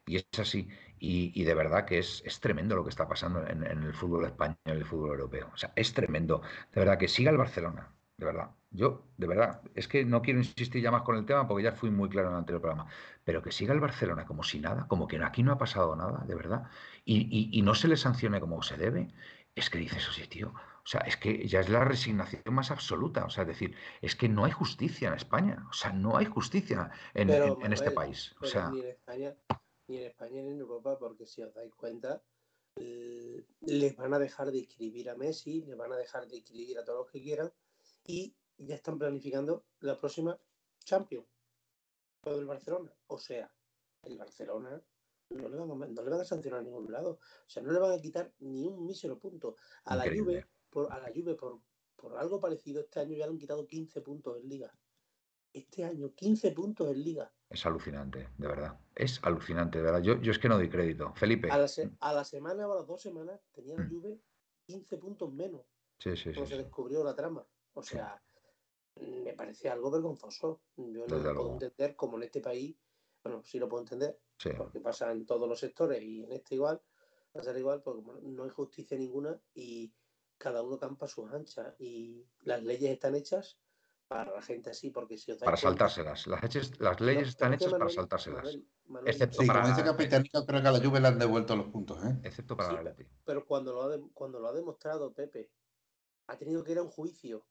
[0.07, 0.69] Y es así.
[0.99, 3.93] Y, y de verdad que es, es tremendo lo que está pasando en, en el
[3.93, 5.51] fútbol español y el fútbol europeo.
[5.53, 6.41] O sea, es tremendo.
[6.73, 7.93] De verdad que siga el Barcelona.
[8.17, 8.51] De verdad.
[8.71, 11.71] Yo, de verdad, es que no quiero insistir ya más con el tema porque ya
[11.73, 12.87] fui muy claro en el anterior programa.
[13.23, 16.25] Pero que siga el Barcelona como si nada, como que aquí no ha pasado nada,
[16.25, 16.63] de verdad.
[17.05, 19.09] Y, y- y no se le sancione como se debe.
[19.55, 23.25] Es que dices, oye, tío, o sea, es que ya es la resignación más absoluta.
[23.25, 25.65] O sea, es decir, es que no hay justicia en España.
[25.69, 28.35] O sea, no hay justicia en, Pero, en- en este Manuel, país.
[28.41, 29.35] O sea, en España,
[29.88, 32.21] ni en España ni en Europa, porque si os dais cuenta,
[32.76, 36.78] eh, les van a dejar de inscribir a Messi, les van a dejar de inscribir
[36.78, 37.52] a todos los que quieran,
[38.06, 40.39] y ya están planificando la próxima
[40.84, 41.28] Champions,
[42.21, 42.93] todo el Barcelona.
[43.08, 43.52] O sea,
[44.04, 44.82] el Barcelona
[45.30, 47.19] no le, van a, no le van a sancionar a ningún lado.
[47.19, 49.56] O sea, no le van a quitar ni un mísero punto.
[49.86, 50.41] A la Increíble.
[50.41, 51.62] Juve, por, a la Juve por,
[51.95, 54.73] por algo parecido, este año ya le han quitado 15 puntos en Liga.
[55.54, 57.34] Este año, 15 puntos en Liga.
[57.49, 58.79] Es alucinante, de verdad.
[58.95, 60.01] Es alucinante, de verdad.
[60.01, 61.13] Yo, yo es que no doy crédito.
[61.15, 61.49] Felipe.
[61.51, 63.89] A la, se- a la semana o a las dos semanas tenía la Mm.
[63.89, 64.19] Juve
[64.65, 65.62] 15 puntos menos
[65.99, 66.33] Sí, sí, sí.
[66.33, 67.45] cuando se descubrió la trama.
[67.73, 68.21] O sea,
[68.99, 70.62] me parece algo vergonzoso.
[70.75, 72.75] Yo no lo puedo entender como en este país,
[73.23, 74.49] bueno, sí lo puedo entender, Sí.
[74.57, 76.81] porque pasa en todos los sectores y en este igual,
[77.36, 79.93] va a ser igual, porque no hay justicia ninguna y
[80.38, 83.57] cada uno campa a sus anchas y las leyes están hechas
[84.07, 86.27] para la gente así, porque si os Para saltárselas.
[86.27, 88.57] Las, las leyes están hechas para saltárselas.
[89.05, 91.67] excepto sí, para como dice Capitanito, creo que a la Juve le han devuelto los
[91.67, 92.19] puntos, ¿eh?
[92.23, 93.05] Excepto para la Leti.
[93.25, 95.51] Pero cuando lo, ha cuando lo ha demostrado Pepe,
[96.27, 97.45] ha tenido que ir a un juicio.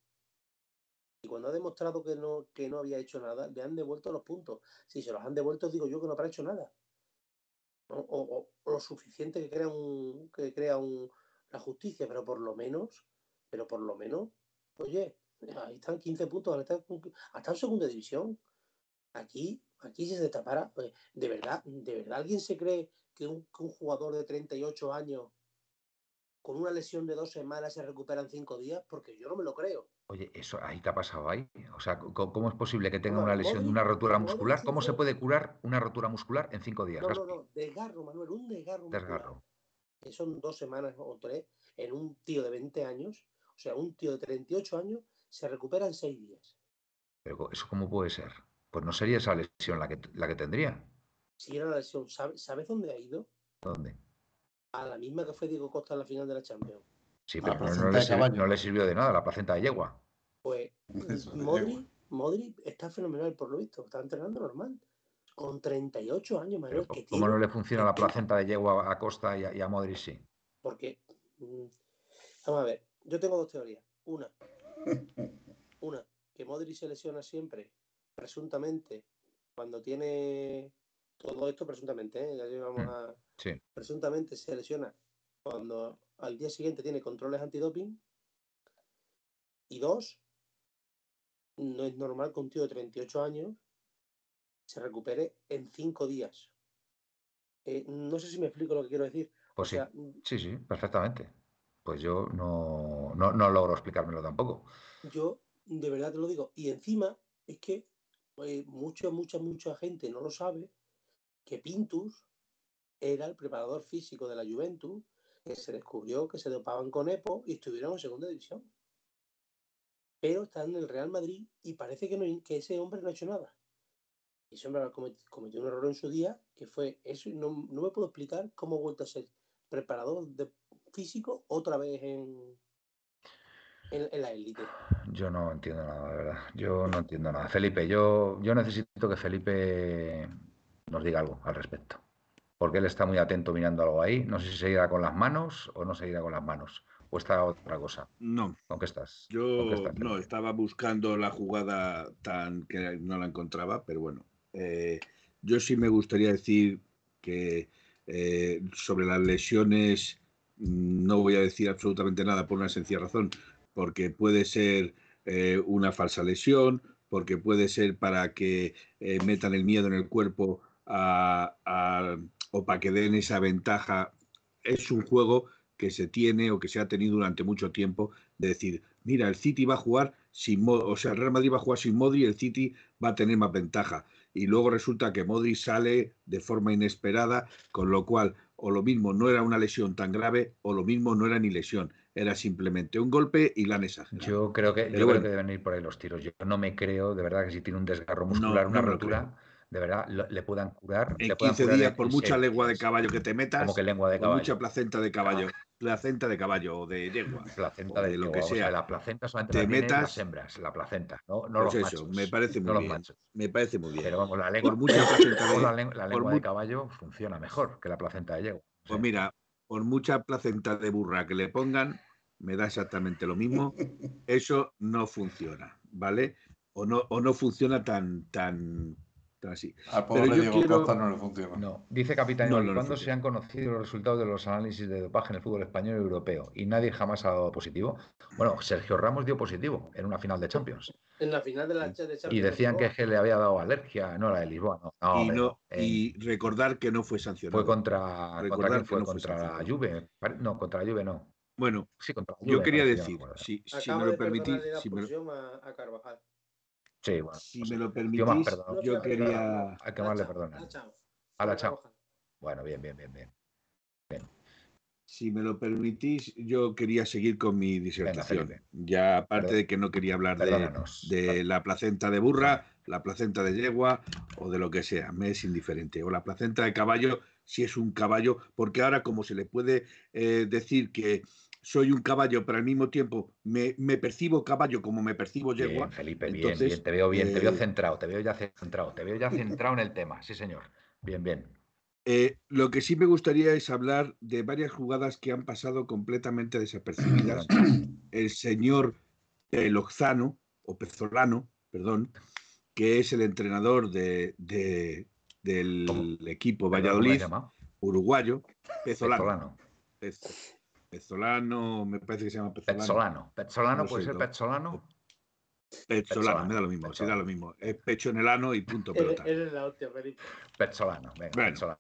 [1.23, 4.23] Y cuando ha demostrado que no, que no había hecho nada, le han devuelto los
[4.23, 4.61] puntos.
[4.87, 6.73] Si se los han devuelto, digo yo que no habrá hecho nada.
[7.89, 11.11] O, lo suficiente que crea un, que crea un,
[11.51, 13.05] la justicia, pero por lo menos,
[13.49, 14.31] pero por lo menos,
[14.77, 15.17] oye,
[15.65, 16.83] ahí están 15 puntos, hasta,
[17.33, 18.39] hasta en segunda división.
[19.13, 23.63] Aquí, aquí se tapara, pues, de verdad, de verdad alguien se cree que un, que
[23.63, 25.31] un jugador de 38 años
[26.47, 29.43] con una lesión de dos semanas se recupera en cinco días, porque yo no me
[29.43, 29.89] lo creo.
[30.07, 31.51] Oye, eso ahí te ha pasado ahí.
[31.75, 34.63] O sea, ¿cómo, es posible que tenga una lesión de una rotura muscular?
[34.65, 37.03] ¿Cómo se puede curar una rotura muscular en cinco días?
[37.03, 38.89] No, no, no, desgarro, Manuel, un desgarro.
[38.89, 39.43] Desgarro.
[40.01, 41.47] Que son dos semanas o tres
[41.77, 45.01] en un tío de 20 años, o sea, un tío de 38 años
[45.37, 46.57] se recupera en seis días.
[47.23, 48.33] Pero ¿eso cómo puede ser?
[48.71, 50.83] Pues no sería esa lesión la que, la que tendría.
[51.37, 53.29] Si era la lesión, ¿sabes dónde ha ido?
[53.61, 53.97] ¿Dónde?
[54.73, 56.83] A la misma que fue Diego Costa en la final de la Champions.
[57.25, 60.01] Sí, pero no, le sirvió, de nada la placenta de yegua.
[60.41, 60.71] Pues
[61.35, 64.81] Modri, Modri está fenomenal por lo visto, está entrenando normal.
[65.35, 66.87] Con 38 años, Manuel.
[66.87, 70.19] ¿Cómo no le funciona la placenta de yegua a Costa y a, Modri sí?
[70.63, 70.99] Porque,
[71.39, 71.67] mm,
[72.47, 73.83] vamos a ver, yo tengo dos teorías.
[74.07, 74.31] Una,
[75.81, 77.71] una, que Modri se lesiona siempre,
[78.15, 79.05] presuntamente,
[79.55, 80.73] cuando tiene
[81.17, 82.37] todo esto presuntamente, ¿eh?
[82.37, 83.15] ya llevamos mm, a...
[83.75, 84.95] Presuntamente se lesiona
[85.43, 88.01] cuando al día siguiente tiene controles antidoping.
[89.69, 90.19] Y dos,
[91.57, 93.55] no es normal que un tío de 38 años
[94.65, 96.51] se recupere en cinco días.
[97.65, 99.31] Eh, no sé si me explico lo que quiero decir.
[99.55, 99.79] Pues sí,
[100.23, 101.33] sí, sí, perfectamente.
[101.87, 104.65] Pues yo no, no, logro explicármelo tampoco.
[105.13, 106.51] Yo, de verdad te lo digo.
[106.57, 107.87] Y encima, es que
[108.39, 110.69] eh, mucha, mucha, mucha gente no lo sabe,
[111.45, 112.27] que Pintus
[113.01, 115.05] era el preparador físico de la Juventus
[115.45, 118.69] que se descubrió que se dopaban con EPO y estuvieron en segunda división.
[120.19, 123.13] Pero está en el Real Madrid y parece que, no, que ese hombre no ha
[123.13, 123.55] hecho nada.
[124.51, 124.91] Y ese hombre
[125.31, 128.75] cometió un error en su día, que fue eso, y no, me puedo explicar cómo
[128.75, 129.29] ha vuelto a ser
[129.69, 130.51] preparador de
[130.97, 132.57] físico otra vez en,
[133.91, 134.63] en, la élite.
[135.13, 136.39] Yo no entiendo nada, de verdad.
[136.55, 137.49] Yo no entiendo nada.
[137.49, 140.29] Felipe, yo, yo necesito que Felipe
[140.91, 142.01] nos diga algo al respecto
[142.59, 144.25] porque él está muy atento mirando algo ahí.
[144.25, 146.85] No sé si se irá con las manos o no se irá con las manos.
[147.11, 148.09] ¿O está otra cosa?
[148.19, 148.57] No.
[148.67, 149.27] ¿Con qué estás?
[149.31, 154.25] Yo no, estaba buscando la jugada tan que no la encontraba, pero bueno.
[154.53, 154.99] Eh,
[155.43, 156.81] yo sí me gustaría decir
[157.21, 157.69] que
[158.07, 160.19] eh, sobre las lesiones
[160.59, 163.31] no voy a decir absolutamente nada por una sencilla razón,
[163.75, 168.75] porque puede ser eh, una falsa lesión, porque puede ser para que
[169.25, 174.13] metan el miedo en el cuerpo o para que den esa ventaja.
[174.63, 178.49] Es un juego que se tiene o que se ha tenido durante mucho tiempo de
[178.49, 181.61] decir, mira, el City va a jugar sin o sea, el Real Madrid va a
[181.61, 184.05] jugar sin Modri y el City va a tener más ventaja.
[184.35, 189.13] Y luego resulta que Modri sale de forma inesperada, con lo cual o lo mismo
[189.13, 192.99] no era una lesión tan grave o lo mismo no era ni lesión, era simplemente
[192.99, 195.83] un golpe y la han Yo creo que, yo creo que deben ir por ahí
[195.83, 196.23] los tiros.
[196.23, 199.35] Yo no me creo, de verdad, que si tiene un desgarro muscular, una rotura
[199.71, 201.17] de verdad le puedan curar.
[201.19, 204.21] En 15 días, por mucha lengua de caballo que te metas, como que lengua de
[204.21, 204.39] caballo.
[204.39, 208.71] mucha placenta de caballo, placenta de caballo o de lengua, placenta de, lo que sea.
[208.71, 212.29] la placenta solamente te metas, las hembras, la placenta, no, no pues los eso, Me
[212.29, 213.03] parece muy bien.
[213.35, 214.05] Me parece muy bien.
[214.05, 215.61] Pero vamos, la lengua, por mucha placenta de,
[215.95, 218.63] la, lengua, de caballo funciona mejor que la placenta de yegua.
[218.87, 219.35] Pues mira,
[219.67, 222.01] por mucha placenta de burra que le pongan,
[222.39, 223.75] me da exactamente lo mismo.
[224.27, 226.37] Eso no funciona, ¿vale?
[226.73, 228.97] O no, o no funciona tan, tan,
[229.51, 229.75] así.
[229.91, 231.57] Al pobre Diego Costa no le funciona.
[231.57, 235.33] No, dice Capitán, no, ¿cuándo se han conocido los resultados de los análisis de dopaje
[235.33, 236.53] en el fútbol español y europeo?
[236.55, 237.97] Y nadie jamás ha dado positivo.
[238.37, 240.93] Bueno, Sergio Ramos dio positivo en una final de Champions.
[241.19, 242.27] En la final de la Champions.
[242.31, 244.81] Y decían que, le había dado alergia, no la de Lisboa.
[245.01, 247.63] No, y, recordar que no fue sancionado.
[247.63, 248.43] Fue contra,
[248.85, 250.09] fue, contra la Juve.
[250.39, 251.29] No, contra la Juve no.
[251.59, 256.19] Bueno, sí, contra yo quería decir, si, si me lo permitís, si me a Carvajal.
[257.39, 258.47] Si me lo permitís,
[258.83, 259.77] yo, quería.
[259.81, 260.69] Hay que más le perdona.
[261.39, 261.83] A la chao.
[262.41, 263.31] Bueno, bien, bien, bien, bien.
[265.09, 268.51] Si me lo permitís, yo quería seguir con mi disertación.
[268.73, 273.55] ya aparte de que no quería hablar de, la placenta de burra, la placenta de
[273.55, 274.03] yegua
[274.37, 276.03] o de lo que sea, me es indiferente.
[276.03, 279.85] O la placenta de caballo, si es un caballo, porque ahora como se le puede
[280.13, 281.23] eh, decir que
[281.67, 285.87] soy un caballo, pero al mismo tiempo me, percibo caballo como me percibo yegua.
[285.87, 288.93] Bien, Felipe, bien, bien, te veo bien, te veo eh, centrado, te veo ya centrado,
[288.95, 290.63] te veo ya centrado en el tema, sí señor.
[291.03, 291.45] Bien, bien.
[292.05, 296.61] Eh, lo que sí me gustaría es hablar de varias jugadas que han pasado completamente
[296.61, 297.49] desapercibidas.
[298.13, 298.95] el señor
[299.51, 302.13] Lozano, o Pezolano, perdón,
[302.75, 304.37] que es el entrenador de,
[305.43, 307.23] del equipo Valladolid,
[307.81, 308.45] uruguayo,
[308.85, 309.57] Pezolano.
[309.99, 310.56] Pezolano.
[311.85, 312.79] Me parece que se llama Pezolano.
[312.79, 314.85] Pezzolano, Pezzolano puede ser Pezzolano.
[315.89, 317.55] Pezzolano, me da lo mismo, sí da lo mismo.
[317.59, 319.25] Es pecho en el ano y punto pelota.
[319.25, 320.23] Eres la hostia, Felipe.
[320.57, 321.79] Pezzolano, venga,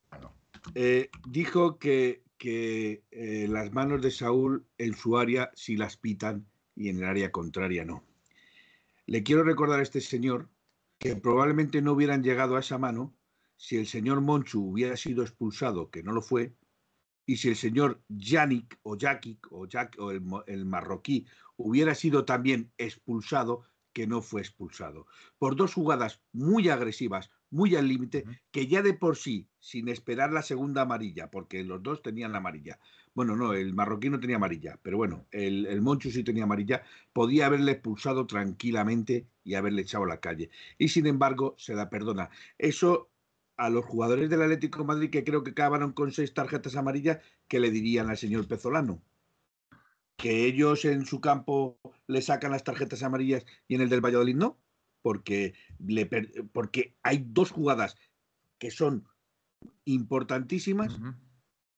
[0.74, 6.46] eh, dijo que, que eh, las manos de Saúl en su área sí las pitan
[6.74, 8.02] y en el área contraria no.
[9.06, 10.48] Le quiero recordar a este señor
[10.98, 13.14] que probablemente no hubieran llegado a esa mano
[13.56, 16.52] si el señor Monchu hubiera sido expulsado, que no lo fue,
[17.26, 22.72] y si el señor Yannick o Jakik o, Jack, o el, marroquí hubiera sido también
[22.78, 25.06] expulsado, que no fue expulsado.
[25.38, 30.32] Por dos jugadas muy agresivas, muy al límite, que ya de por sí, sin esperar
[30.32, 32.78] la segunda amarilla, porque los dos tenían la amarilla.
[33.14, 36.82] Bueno, no, el marroquí no tenía amarilla, pero bueno, el, el Monchu sí tenía amarilla,
[37.14, 40.50] podía haberle expulsado tranquilamente y haberle echado a la calle.
[40.76, 42.28] Y sin embargo, se la perdona.
[42.58, 43.08] Eso
[43.56, 47.18] a los jugadores del Atlético de Madrid que creo que acabaron con seis tarjetas amarillas,
[47.48, 49.02] ¿qué le dirían al señor Pezolano?
[50.16, 54.36] Que ellos en su campo le sacan las tarjetas amarillas y en el del Valladolid
[54.36, 54.58] no,
[55.02, 56.06] porque, le,
[56.52, 57.96] porque hay dos jugadas
[58.58, 59.06] que son
[59.84, 60.98] importantísimas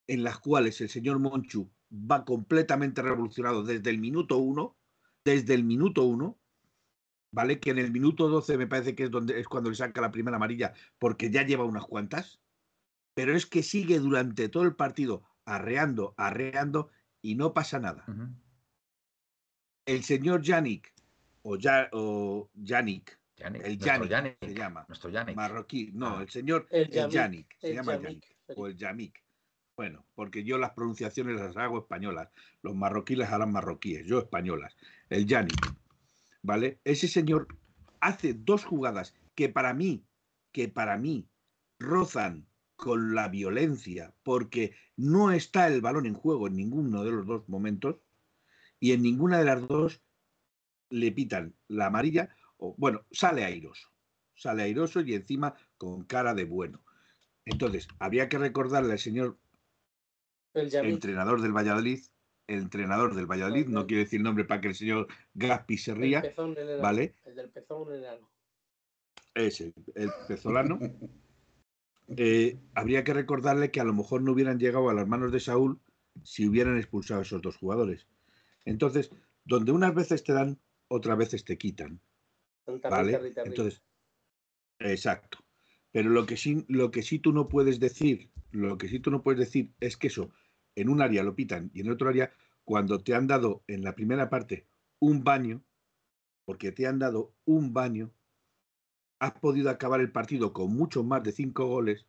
[0.07, 4.75] en las cuales el señor Monchu va completamente revolucionado desde el minuto uno,
[5.23, 6.38] desde el minuto uno,
[7.31, 7.59] ¿vale?
[7.59, 10.11] Que en el minuto 12 me parece que es, donde, es cuando le saca la
[10.11, 12.39] primera amarilla, porque ya lleva unas cuantas,
[13.13, 16.89] pero es que sigue durante todo el partido arreando, arreando
[17.21, 18.05] y no pasa nada.
[19.85, 20.93] El señor Yannick,
[21.41, 25.35] o, ya, o Yannick, el Yannick, se llama, nuestro Yannick.
[25.35, 26.21] marroquí, no, ah.
[26.21, 29.23] el señor el, Yannick, se llama Yannick, o el Yamik.
[29.75, 32.29] Bueno, porque yo las pronunciaciones las hago españolas,
[32.61, 34.75] los marroquíes las harán marroquíes, yo españolas.
[35.09, 35.73] El Yannick,
[36.41, 36.79] ¿vale?
[36.83, 37.47] Ese señor
[37.99, 40.05] hace dos jugadas que para mí,
[40.51, 41.29] que para mí
[41.79, 47.25] rozan con la violencia, porque no está el balón en juego en ninguno de los
[47.25, 47.97] dos momentos,
[48.79, 50.01] y en ninguna de las dos
[50.89, 53.89] le pitan la amarilla, o bueno, sale airoso,
[54.33, 56.83] sale airoso y encima con cara de bueno.
[57.45, 59.37] Entonces, habría que recordarle al señor
[60.53, 62.01] el entrenador del Valladolid
[62.49, 66.23] el entrenador del Valladolid, no quiero decir nombre para que el señor Gaspi se ría,
[66.81, 67.13] ¿vale?
[67.25, 68.27] El del pezón enano.
[69.35, 70.79] Ese, el pezolano.
[72.17, 75.39] Eh, habría que recordarle que a lo mejor no hubieran llegado a las manos de
[75.39, 75.79] Saúl
[76.23, 78.07] si hubieran expulsado a esos dos jugadores.
[78.65, 79.11] Entonces,
[79.45, 82.01] donde unas veces te dan, otras veces te quitan.
[82.65, 83.33] ¿Vale?
[83.45, 83.83] Entonces,
[84.79, 85.37] exacto.
[85.91, 89.11] Pero lo que sí, lo que sí tú no puedes decir, lo que sí tú
[89.11, 90.31] no puedes decir es que eso
[90.81, 92.31] en un área lo pitan y en otro área,
[92.63, 94.67] cuando te han dado en la primera parte
[94.99, 95.63] un baño,
[96.45, 98.11] porque te han dado un baño,
[99.19, 102.05] has podido acabar el partido con mucho más de cinco goles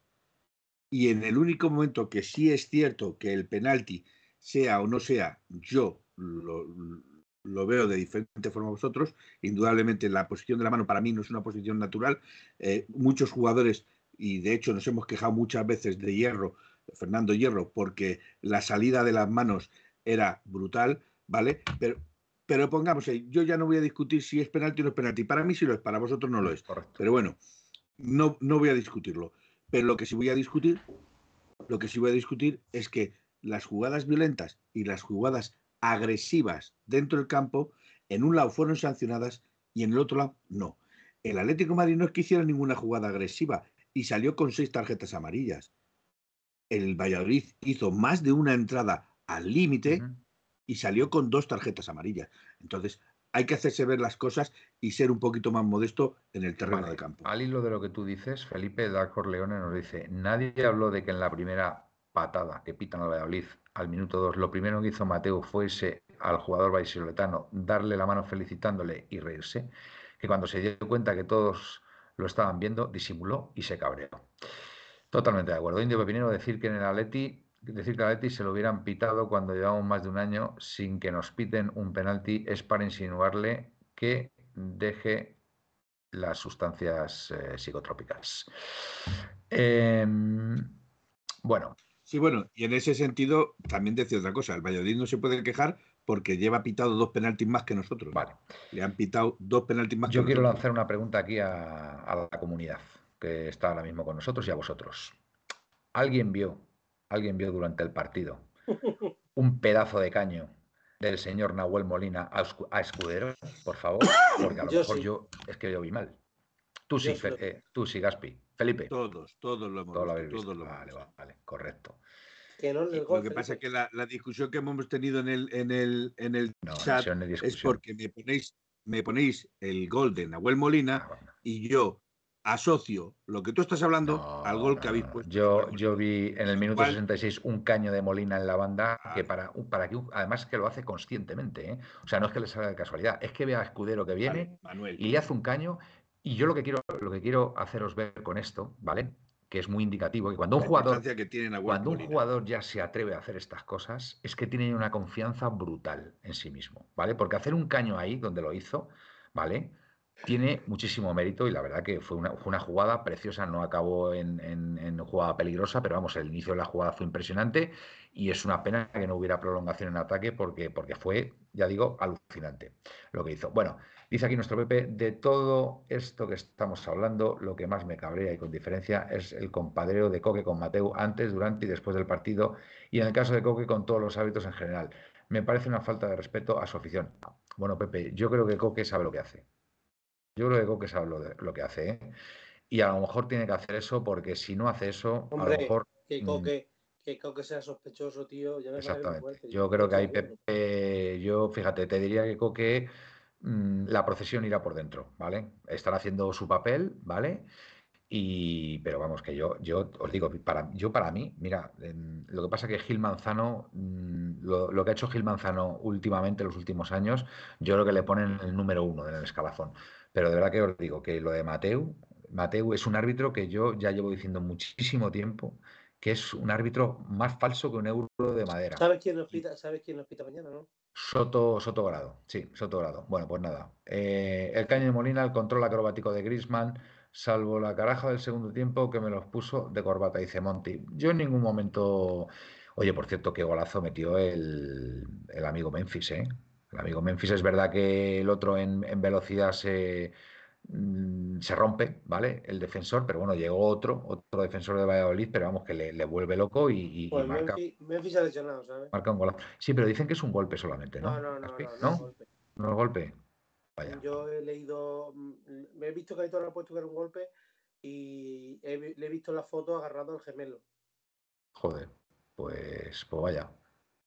[0.90, 4.04] y en el único momento que sí es cierto que el penalti,
[4.38, 9.14] sea o no sea, yo lo, veo de diferente forma a vosotros.
[9.40, 12.20] Indudablemente la posición de la mano para mí no es una posición natural.
[12.58, 13.86] Eh, muchos jugadores,
[14.18, 16.56] y de hecho nos hemos quejado muchas veces de hierro,
[16.94, 19.70] Fernando Hierro, porque la salida de las manos
[20.04, 21.62] era brutal, ¿vale?
[21.78, 22.00] Pero,
[22.46, 25.24] pero pongamos, yo ya no voy a discutir si es penalti o no es penalti.
[25.24, 26.64] Para mí sí lo es, para vosotros no lo es.
[26.96, 27.36] Pero bueno,
[27.98, 29.32] no, no voy a discutirlo.
[29.70, 30.80] Pero lo que sí voy a discutir,
[31.68, 36.74] lo que sí voy a discutir es que las jugadas violentas y las jugadas agresivas
[36.86, 37.70] dentro del campo,
[38.08, 40.76] en un lado fueron sancionadas y en el otro lado no.
[41.22, 43.62] El Atlético de Madrid no es que hiciera ninguna jugada agresiva
[43.94, 45.72] y salió con seis tarjetas amarillas
[46.70, 50.02] el Valladolid hizo más de una entrada al límite
[50.66, 52.30] y salió con dos tarjetas amarillas.
[52.60, 53.00] Entonces,
[53.32, 56.88] hay que hacerse ver las cosas y ser un poquito más modesto en el terreno
[56.88, 57.26] de campo.
[57.26, 61.04] Al hilo de lo que tú dices, Felipe Dacor Leone nos dice, nadie habló de
[61.04, 64.88] que en la primera patada que pitan al Valladolid al minuto dos, lo primero que
[64.88, 69.70] hizo Mateo fuese al jugador vallisoletano darle la mano felicitándole y reírse,
[70.18, 71.82] que cuando se dio cuenta que todos
[72.16, 74.08] lo estaban viendo, disimuló y se cabreó.
[75.10, 75.82] Totalmente de acuerdo.
[75.82, 79.28] Indio Pepinero decir que en el Atleti, decir que el Atleti se lo hubieran pitado
[79.28, 83.72] cuando llevamos más de un año sin que nos piten un penalti es para insinuarle
[83.94, 85.36] que deje
[86.12, 88.46] las sustancias eh, psicotrópicas.
[89.48, 90.56] Em,
[91.42, 91.76] bueno.
[92.02, 94.54] Sí, bueno, y en ese sentido también decía otra cosa.
[94.54, 98.12] El Valladolid no se puede quejar porque lleva pitado dos penaltis más que nosotros.
[98.12, 98.32] Vale.
[98.72, 100.54] Le han pitado dos penaltis más Yo que quiero nosotros.
[100.54, 102.78] lanzar una pregunta aquí a, a la comunidad
[103.20, 105.12] que está ahora mismo con nosotros y a vosotros.
[105.92, 106.58] ¿Alguien vio,
[107.08, 108.40] alguien vio durante el partido
[109.34, 110.48] un pedazo de caño
[111.00, 114.00] del señor Nahuel Molina a, Escu- a Escudero, por favor?
[114.42, 115.02] Porque a lo Yo mejor sí.
[115.02, 116.16] yo es que yo vi mal.
[116.86, 117.44] Tú sí, Yo sí Fe- lo vi.
[117.44, 118.40] eh, tú sí, Gaspi.
[118.56, 118.88] Felipe.
[118.88, 120.42] Todos, todos lo hemos Todo lo visto, visto.
[120.42, 121.12] todos lo hemos Vale, visto.
[121.16, 121.98] vale, correcto.
[122.58, 125.28] Que no el Lo que pasa es que la, la discusión que hemos tenido en
[125.28, 128.54] el, en el, en el No, chat no es porque me ponéis,
[128.84, 131.32] me ponéis el gol de Nahuel Molina Ah, bueno.
[131.42, 132.02] y yo
[132.42, 135.30] asocio lo que tú estás hablando No, al gol no, que habéis puesto.
[135.30, 138.98] Yo, yo vi en el minuto cual- 66 un caño de Molina en la banda
[139.14, 139.24] que Ah.
[139.26, 141.78] para, un- para que además que lo hace conscientemente, ¿eh?
[142.04, 144.14] o sea, no es que le salga de casualidad, es que ve a Escudero que
[144.14, 144.96] viene Manuel.
[144.98, 145.78] y le hace un caño
[146.22, 149.12] y yo lo que quiero lo que quiero haceros ver con esto, ¿vale?
[149.48, 152.80] Que es muy indicativo que cuando un jugador que tiene cuando un jugador ya se
[152.80, 157.14] atreve a hacer estas cosas, es que tiene una confianza brutal en sí mismo, ¿vale?
[157.16, 158.88] Porque hacer un caño ahí donde lo hizo,
[159.34, 159.72] ¿vale?
[160.24, 164.38] Tiene muchísimo mérito y la verdad que fue una, jugada preciosa, no acabó en
[165.10, 167.72] jugada peligrosa, pero vamos, el inicio de la jugada fue impresionante
[168.12, 171.96] y es una pena que no hubiera prolongación en ataque porque, porque fue, ya digo,
[172.00, 172.72] alucinante
[173.12, 173.50] lo que hizo.
[173.50, 173.76] Bueno,
[174.10, 178.32] dice aquí nuestro Pepe, de todo esto que estamos hablando, lo que más me cabrea
[178.32, 182.06] y con diferencia es el compadreo de Coque con Mateu antes, durante y después del
[182.06, 182.56] partido
[182.90, 184.90] y en el caso de Coque con todos los hábitos en general.
[185.28, 187.10] Me parece una falta de respeto a su afición.
[187.56, 189.46] Bueno, Pepe, yo creo que Coque sabe lo que hace.
[190.36, 191.98] Yo creo que Coque sabe lo, de- lo que hace, ¿eh?
[192.68, 195.58] Y a lo mejor tiene que hacer eso porque si no hace eso, a lo
[195.58, 195.86] mejor...
[196.08, 196.70] Que mm, Coque,
[197.02, 198.60] que Coque sea sospechoso, tío.
[198.60, 199.20] Ya me Exactamente.
[199.20, 199.48] fuerte.
[199.50, 200.08] Yo creo que ahí.
[200.08, 202.88] Pepe, yo, fíjate, te diría que Coque,
[203.40, 205.50] mm, la procesión irá por dentro, ¿vale?
[205.66, 207.44] Estará haciendo su papel, ¿vale?
[208.12, 212.48] Y, pero vamos, que yo, yo os digo, para, yo para mí, mira, lo que
[212.48, 216.56] pasa que Gil Manzano, mm, lo, lo que ha hecho Gil Manzano últimamente, en los
[216.56, 217.24] últimos años,
[217.60, 219.74] yo creo que le ponen el número uno en el escalafón.
[220.12, 221.94] Pero de verdad que os digo que lo de Mateu,
[222.30, 225.58] Mateu es un árbitro que yo ya llevo diciendo muchísimo tiempo
[226.00, 228.76] que es un árbitro más falso que un euro de madera.
[228.78, 229.54] ¿Sabes quién nos pita?
[229.56, 230.66] ¿Sabes quién nos pita mañana, no?
[230.94, 233.04] Soto, Sotogrado, sí, Sotogrado.
[233.08, 233.72] Bueno, pues nada.
[233.84, 236.74] Eh, el caño de Molina, el control acrobático de Grisman,
[237.12, 240.84] salvo la caraja del segundo tiempo que me los puso de corbata, dice Monty.
[240.92, 242.28] Yo en ningún momento.
[242.76, 246.28] Oye, por cierto, qué golazo metió el, el amigo Memphis, ¿eh?
[246.72, 250.12] El amigo Memphis es verdad que el otro en, en velocidad se,
[250.68, 252.42] mm, se rompe, ¿vale?
[252.46, 256.04] El defensor, pero bueno, llegó otro, otro defensor de Valladolid, pero vamos, que le, le
[256.04, 258.90] vuelve loco y, y- y Pues marca, Memphis, Memphis ha lesionado, ¿sabes?
[258.92, 259.38] marca un golazo.
[259.58, 261.10] Sí, pero dicen que es un golpe solamente, ¿no?
[261.10, 261.92] No, no, no, no, no, ¿No?
[261.92, 262.26] es golpe.
[262.56, 263.14] No es golpe.
[263.76, 264.00] Vaya.
[264.02, 265.32] Yo he leído, mm,
[265.78, 267.28] me he visto que Aitor ha puesto que era un golpe
[267.82, 270.60] y he le he visto la foto agarrado al gemelo.
[271.52, 271.88] Joder.
[272.36, 273.50] Pues, pues vaya.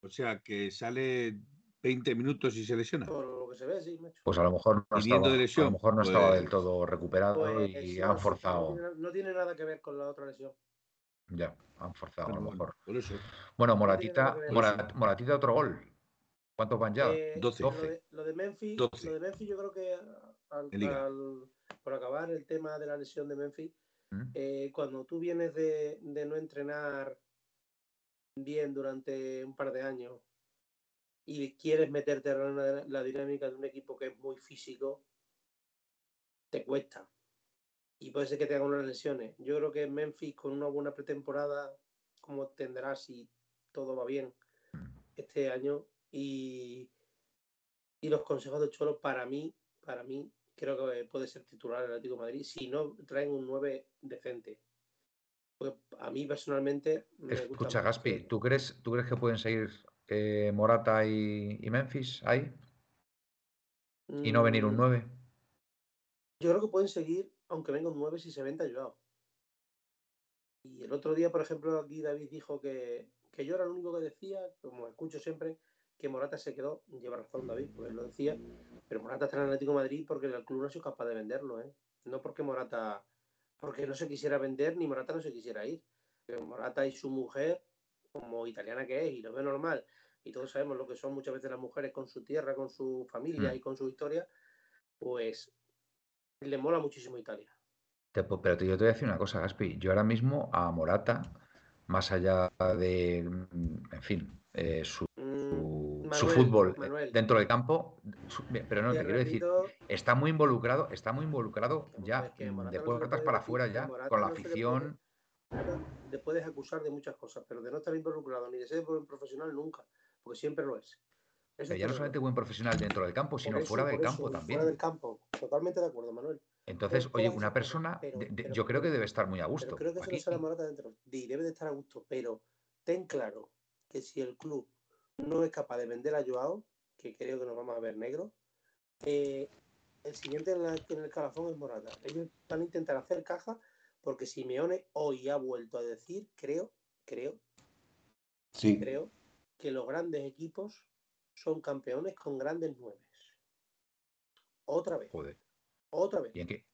[0.01, 1.39] O sea, que sale
[1.83, 3.05] 20 minutos y se lesiona.
[3.05, 4.21] Por lo que se ve, sí, macho.
[4.23, 6.85] Pues a lo mejor no estaba, de a lo mejor no estaba pues- del todo
[6.85, 8.69] recuperado Pues, y han forzado.
[8.69, 10.53] No tiene, no tiene nada que ver con la otra lesión.
[11.27, 12.75] Ya, han forzado a lo bueno, mejor.
[12.85, 13.15] por eso.
[13.57, 14.37] Bueno, tiene Moratita.
[14.51, 15.79] Morat- Moratita otro gol.
[16.55, 17.11] ¿Cuántos van ya?
[17.13, 17.63] Eh, 12.
[17.63, 19.07] Lo de, lo de Memphis, 12.
[19.07, 19.97] lo de Memphis yo creo que
[20.49, 21.49] al-
[21.83, 23.71] por acabar el tema de la lesión de Memphis,
[24.11, 24.21] ¿Mm?
[24.35, 27.17] eh, cuando tú vienes de, de no entrenar
[28.35, 30.13] bien durante un par de años
[31.25, 35.03] y quieres meterte en la, la dinámica de un equipo que es muy físico,
[36.49, 37.07] te cuesta.
[37.99, 39.35] Y puede ser que te hagan unas lesiones.
[39.37, 41.75] Yo creo que Memphis con una buena pretemporada,
[42.19, 43.29] como tendrá si
[43.71, 44.33] todo va bien
[45.15, 46.89] este año, y,
[48.01, 51.91] y los consejos de Cholo para mí, para mí, creo que puede ser titular el
[51.91, 54.59] Atlético de Madrid si no traen un 9 decente.
[55.57, 59.69] Porque a mí personalmente me gusta Escucha, Gaspi, ¿tú crees, ¿tú crees que pueden seguir
[60.13, 62.53] eh, Morata y, y Memphis ahí?
[64.21, 65.05] ¿Y no venir un Mm, 9?
[66.39, 68.99] Yo creo que pueden seguir, aunque venga un 9 si se venta Joao.
[70.63, 73.93] Y el otro día, por ejemplo, aquí David dijo que, que yo era el único
[73.93, 75.57] que decía, como escucho siempre,
[75.97, 76.83] que Morata se quedó.
[76.87, 78.39] Lleva razón David, pues él lo decía.
[78.87, 81.15] Pero Morata está en Atlético de Madrid porque el club no ha sido capaz de
[81.15, 81.73] venderlo, ¿eh?
[82.05, 83.05] No porque Morata,
[83.59, 85.83] porque no se quisiera vender ni Morata no se quisiera ir.
[86.41, 87.65] Morata y su mujer,
[88.11, 89.85] como italiana que es, y lo ve normal,
[90.23, 93.05] y todos sabemos lo que son muchas veces las mujeres con su tierra, con su
[93.09, 93.55] familia Mm.
[93.55, 94.27] y con su historia,
[94.97, 95.51] pues
[96.39, 97.49] le mola muchísimo Italia.
[98.11, 99.77] Te pero te- yo te voy a decir una cosa, Gaspi.
[99.79, 101.23] Yo ahora mismo a Morata,
[101.87, 108.43] más allá de, en fin, eh, su, Mm, su fútbol Manuel, dentro del campo, su-
[108.69, 109.43] pero no, te quiero decir,
[109.87, 113.87] está muy involucrado, está muy involucrado ya ver, que de no puertas para afuera ya,
[113.87, 114.99] Morata con la no afición.
[116.11, 119.53] le puedes acusar de muchas cosas, pero de no estar involucrado ni de ser profesional
[119.53, 119.83] nunca,
[120.23, 120.99] porque siempre lo es.
[121.55, 124.59] Pero ya no solamente buen profesional dentro del campo, sino fuera del campo también.
[124.59, 126.41] Fuera del campo, totalmente de acuerdo, Manuel.
[126.65, 127.99] Entonces, oye, una persona,
[128.51, 129.75] yo creo que debe estar muy a gusto.
[129.75, 130.95] creo que eso no se la Morata dentro.
[131.11, 132.41] Y debe de estar a gusto, pero
[132.83, 133.49] ten claro
[133.89, 134.67] que si el club
[135.17, 136.63] no es capaz de vender a Joao,
[136.97, 138.31] que creo que nos vamos a ver negro,
[139.05, 139.49] eh,
[140.03, 141.91] el siguiente en, el calafón es Morata.
[142.03, 143.59] Ellos van a intentar hacer caja
[144.01, 146.71] porque Simeone hoy ha vuelto a decir, creo,
[147.05, 147.37] creo,
[148.53, 148.79] sí.
[148.79, 149.11] creo
[149.63, 150.83] que los grandes equipos
[151.33, 152.99] son campeones con grandes nueves.
[154.65, 155.09] Otra vez.
[155.09, 155.37] Joder.
[155.89, 156.35] Otra vez.
[156.35, 156.65] ¿Y en qué,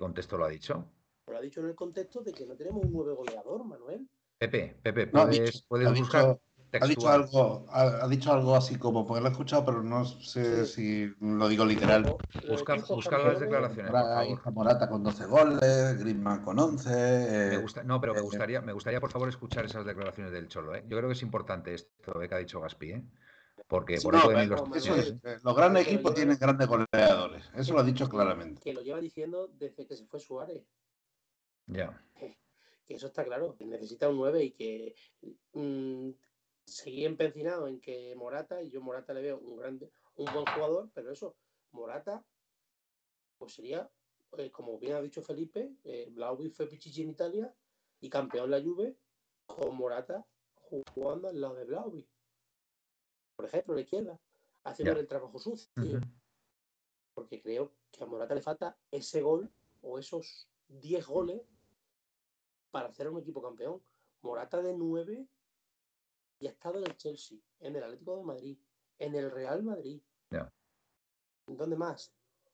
[0.00, 0.84] contexto lo ha dicho?
[1.28, 4.08] Lo ha dicho en el contexto de que no tenemos un nueve goleador, Manuel.
[4.36, 6.40] Pepe, Pepe, puedes, puedes buscar.
[6.80, 10.66] Ha dicho, algo, ha, dicho algo así como, porque lo he escuchado, pero no sé
[10.66, 12.16] si lo digo literal.
[12.48, 12.80] Buscar,
[13.24, 13.90] las declaraciones.
[13.90, 17.50] Por Morata con 12 goles, Griezmann con 11.
[17.50, 20.48] me gusta, no, pero me eh, gustaría, me gustaría, por favor, escuchar esas declaraciones del
[20.48, 20.74] Cholo.
[20.74, 20.84] ¿eh?
[20.88, 22.90] Yo creo que es importante esto que ha dicho Gaspi.
[22.90, 23.04] ¿eh?
[23.68, 27.50] Porque por eso los, los grandes equipos tienen grandes goleadores.
[27.54, 28.60] Eso lo ha dicho claramente.
[28.60, 30.64] Que lo lleva diciendo desde que se fue Suárez.
[31.66, 32.02] Ya.
[32.86, 33.56] Que eso está claro.
[33.56, 34.94] Que necesita un 9 y que
[35.54, 36.10] mm,
[36.66, 40.90] seguí empecinado en que Morata, y yo Morata le veo un grande, un buen jugador,
[40.94, 41.36] pero eso,
[41.72, 42.24] Morata,
[43.38, 43.90] pues sería,
[44.38, 46.12] eh, como bien ha dicho Felipe, eh,
[46.52, 47.54] fue Pichichi en Italia
[48.00, 48.96] y campeón la Juve
[49.46, 50.26] con Morata
[50.94, 52.08] jugando al lado de Blauvi.
[53.36, 54.20] Por ejemplo, la izquierda,
[54.64, 55.68] haciendo el trabajo sucio.
[57.14, 59.50] Porque creo que a Morata le falta ese gol
[59.82, 61.42] o esos 10 goles
[62.70, 63.82] para hacer un equipo campeón.
[64.22, 65.28] Morata de 9
[66.38, 68.58] y ha estado en el Chelsea, en el Atlético de Madrid,
[68.98, 70.00] en el Real Madrid.
[71.46, 72.10] ¿Dónde más?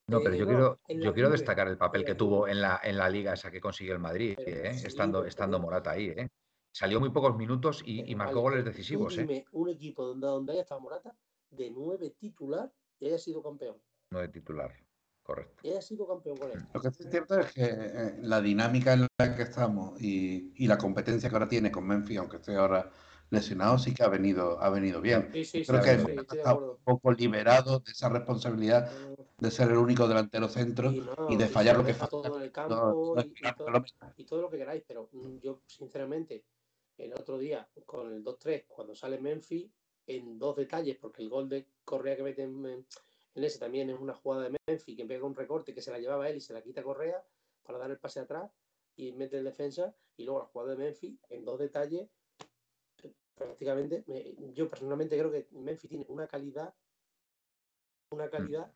[0.08, 3.08] No, pero yo quiero, yo quiero destacar el papel que tuvo en la, en la
[3.08, 4.70] liga esa que consiguió el Madrid, ¿eh?
[4.84, 6.08] estando, estando Morata ahí.
[6.08, 6.28] ¿eh?
[6.72, 9.16] Salió muy pocos minutos y, marcó goles decisivos.
[9.18, 9.44] ¿eh?
[9.52, 11.14] Un equipo donde, donde haya estado Morata
[11.50, 13.76] de nueve titular y haya sido campeón.
[14.10, 14.72] Nueve titular,
[15.22, 15.62] correcto.
[15.62, 16.58] Y haya sido campeón con él.
[16.74, 20.66] Lo que es cierto es que eh, la dinámica en la que estamos y, y
[20.66, 22.90] la competencia que ahora tiene con Memphis, aunque esté ahora
[23.30, 25.30] lesionado sí que ha venido, ha venido bien.
[25.30, 28.90] Creo que estado un poco liberado de esa responsabilidad
[29.38, 30.92] de ser el único delantero centro
[31.28, 32.10] y, de fallar lo que falta.
[32.10, 32.74] Todo en el campo
[34.16, 36.44] y, todo, lo que queráis, pero mm, yo sinceramente
[36.98, 39.70] el otro día con el 2-3, cuando sale Memphis,
[40.06, 42.84] en dos detalles, porque el gol de Correa que mete en,
[43.34, 46.28] ese también es una jugada de Memphis que pega un recorte que se la llevaba
[46.28, 47.22] él y se la quita Correa
[47.62, 48.50] para dar el pase atrás
[48.96, 52.08] y mete en defensa y luego la jugada de Memphis en dos detalles
[53.40, 54.04] prácticamente,
[54.54, 56.74] yo personalmente creo que Memphis tiene una calidad,
[58.10, 58.30] una mm.
[58.30, 58.72] calidad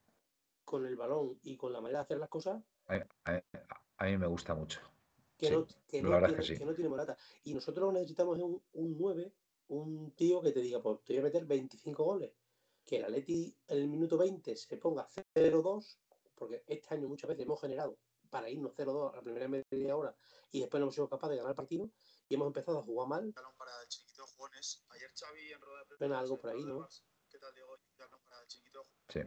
[0.65, 2.63] con el balón y con la manera de hacer las cosas.
[2.87, 4.81] A, mí me gusta mucho.
[5.37, 6.09] Que, no, tiene,
[6.89, 7.17] Morata.
[7.43, 9.33] Y nosotros necesitamos un, un 9,
[9.69, 12.33] un tío que te diga, pues te voy a meter 25 goles.
[12.87, 15.99] Que el Atleti en el minuto 20 se ponga 0-2,
[16.35, 17.99] porque este año muchas veces hemos generado
[18.31, 20.17] para irnos 0-2 a la primera media hora
[20.51, 21.91] y después no hemos sido capaces de ganar el partido
[22.29, 23.33] y hemos empezado a jugar mal.
[23.33, 23.49] Para
[23.83, 23.89] el
[24.91, 26.87] Ayer Xavi en rueda de algo por ahí, ¿no?
[27.31, 27.77] ¿Qué tal, Diego?
[27.97, 28.83] Para el chiquito.
[29.09, 29.21] Sí.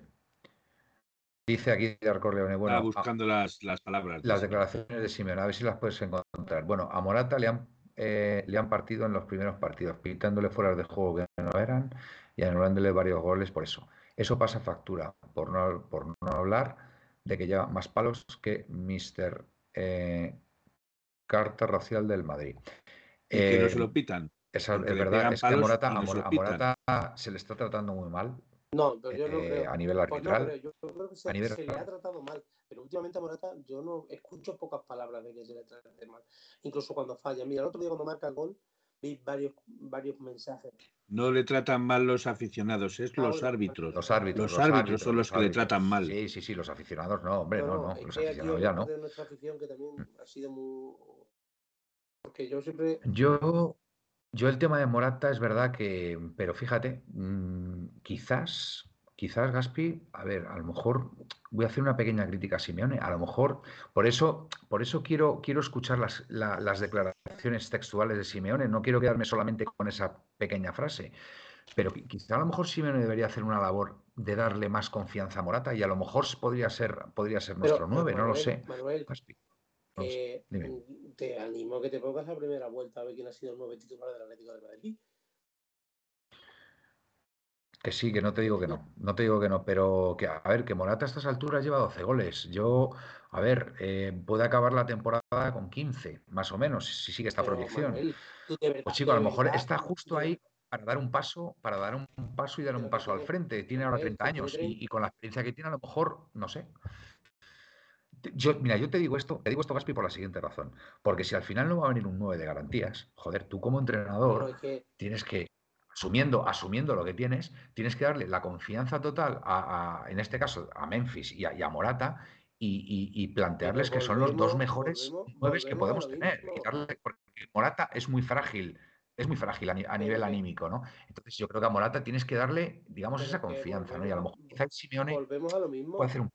[1.48, 4.24] Dice aquí Arco Leone, bueno, buscando las, las, palabras.
[4.26, 6.66] Las declaraciones de Simeone, a ver si las puedes encontrar.
[6.66, 10.76] Bueno, a Morata le han, eh, le han partido en los primeros partidos, pitándole fuera
[10.76, 11.90] de juego que no eran
[12.36, 13.88] y anulándole varios goles por eso.
[14.16, 16.76] Eso pasa factura, por no, por no hablar
[17.24, 19.46] de que lleva más palos que Mr.
[19.74, 20.36] Eh,
[21.26, 22.58] carta Racial del Madrid.
[23.30, 24.32] Y que no se lo eh, pitan.
[24.58, 26.76] Es, verdad, es que a Morata,
[27.16, 28.36] se le está tratando muy mal.
[28.74, 29.72] No, pero yo no eh, creo.
[29.72, 30.62] A nivel pues arbitral.
[30.62, 32.44] yo creo que se, le ha tratado mal.
[32.68, 36.22] Pero últimamente a Morata yo no escucho pocas palabras de que se le trate mal.
[36.64, 37.46] Incluso cuando falla.
[37.46, 38.58] Mira, el otro día cuando marca el gol,
[39.02, 40.74] vi varios, varios mensajes.
[41.08, 43.94] No le tratan mal los aficionados, es los árbitros.
[43.96, 44.52] Los árbitros.
[44.52, 46.06] Los, árbitros, son los, que le tratan mal.
[46.06, 47.96] Sí, sí, sí, los aficionados no, hombre, no, no.
[48.02, 48.86] Los aficionados ya no.
[48.86, 50.94] De nuestra afición que también ha sido muy
[52.28, 53.00] porque yo siempre.
[53.06, 53.78] Yo,
[54.38, 60.24] yo el tema de Morata es verdad que, pero fíjate, mm, quizás, quizás Gaspi, a
[60.24, 61.10] ver, a lo mejor
[61.50, 63.00] voy a hacer una pequeña crítica a Simeone.
[63.00, 63.62] A lo mejor,
[63.94, 68.68] por eso, por eso quiero, quiero escuchar las, las declaraciones textuales de Simeone.
[68.68, 71.12] No quiero quedarme solamente con esa pequeña frase.
[71.76, 75.44] Pero quizá a lo mejor Simeone debería hacer una labor de darle más confianza a
[75.44, 78.64] Morata y a lo mejor podría ser, podría ser nuestro nueve, no lo sé.
[80.00, 83.32] Eh, mm, te animo a que te pongas la primera vuelta a ver quién ha
[83.32, 84.96] sido el nuevo titular del Atlético de Madrid.
[87.82, 90.28] Que sí, que no te digo que no, no te digo que no, pero que
[90.28, 92.44] a ver, que Morata a estas alturas lleva 12 goles.
[92.52, 92.90] Yo,
[93.32, 97.44] a ver, eh, puede acabar la temporada con 15, más o menos, si sigue esta
[97.44, 97.92] Pero, proyección.
[97.94, 98.16] Manuel,
[98.60, 100.40] verdad- Pues chico, a lo mejor verdad- está justo ahí
[100.70, 103.64] para dar un paso, para dar un paso y dar un paso al frente.
[103.64, 104.84] Tiene ahora Manuel, 30 que tiene años y, 30.
[104.84, 106.68] y con la experiencia que tiene, a lo mejor, no sé.
[108.34, 110.74] Yo, mira, yo te digo esto, te digo esto, Gaspi, por la siguiente razón.
[111.02, 113.80] Porque si al final no va a venir un 9 de garantías, joder, tú como
[113.80, 115.48] entrenador Claro, es que tienes que,
[115.90, 120.40] asumiendo, asumiendo lo que tienes, tienes que darle la confianza total a, a- en este
[120.40, 122.26] caso, a Memphis y a, y a Morata
[122.60, 126.42] y, y- y plantearles que son los dos mejores nueves que podemos tener.
[127.04, 127.20] porque
[127.54, 128.80] Morata es muy frágil,
[129.16, 130.82] es muy frágil a, ni- a Pero nivel anímico, ¿no?
[131.08, 134.06] Entonces yo creo que a Morata tienes que darle, digamos, Pero esa confianza, ¿no?
[134.08, 135.98] Y a lo mejor quizás Simeone volvemos a lo mismo.
[135.98, 136.30] puede hacer un...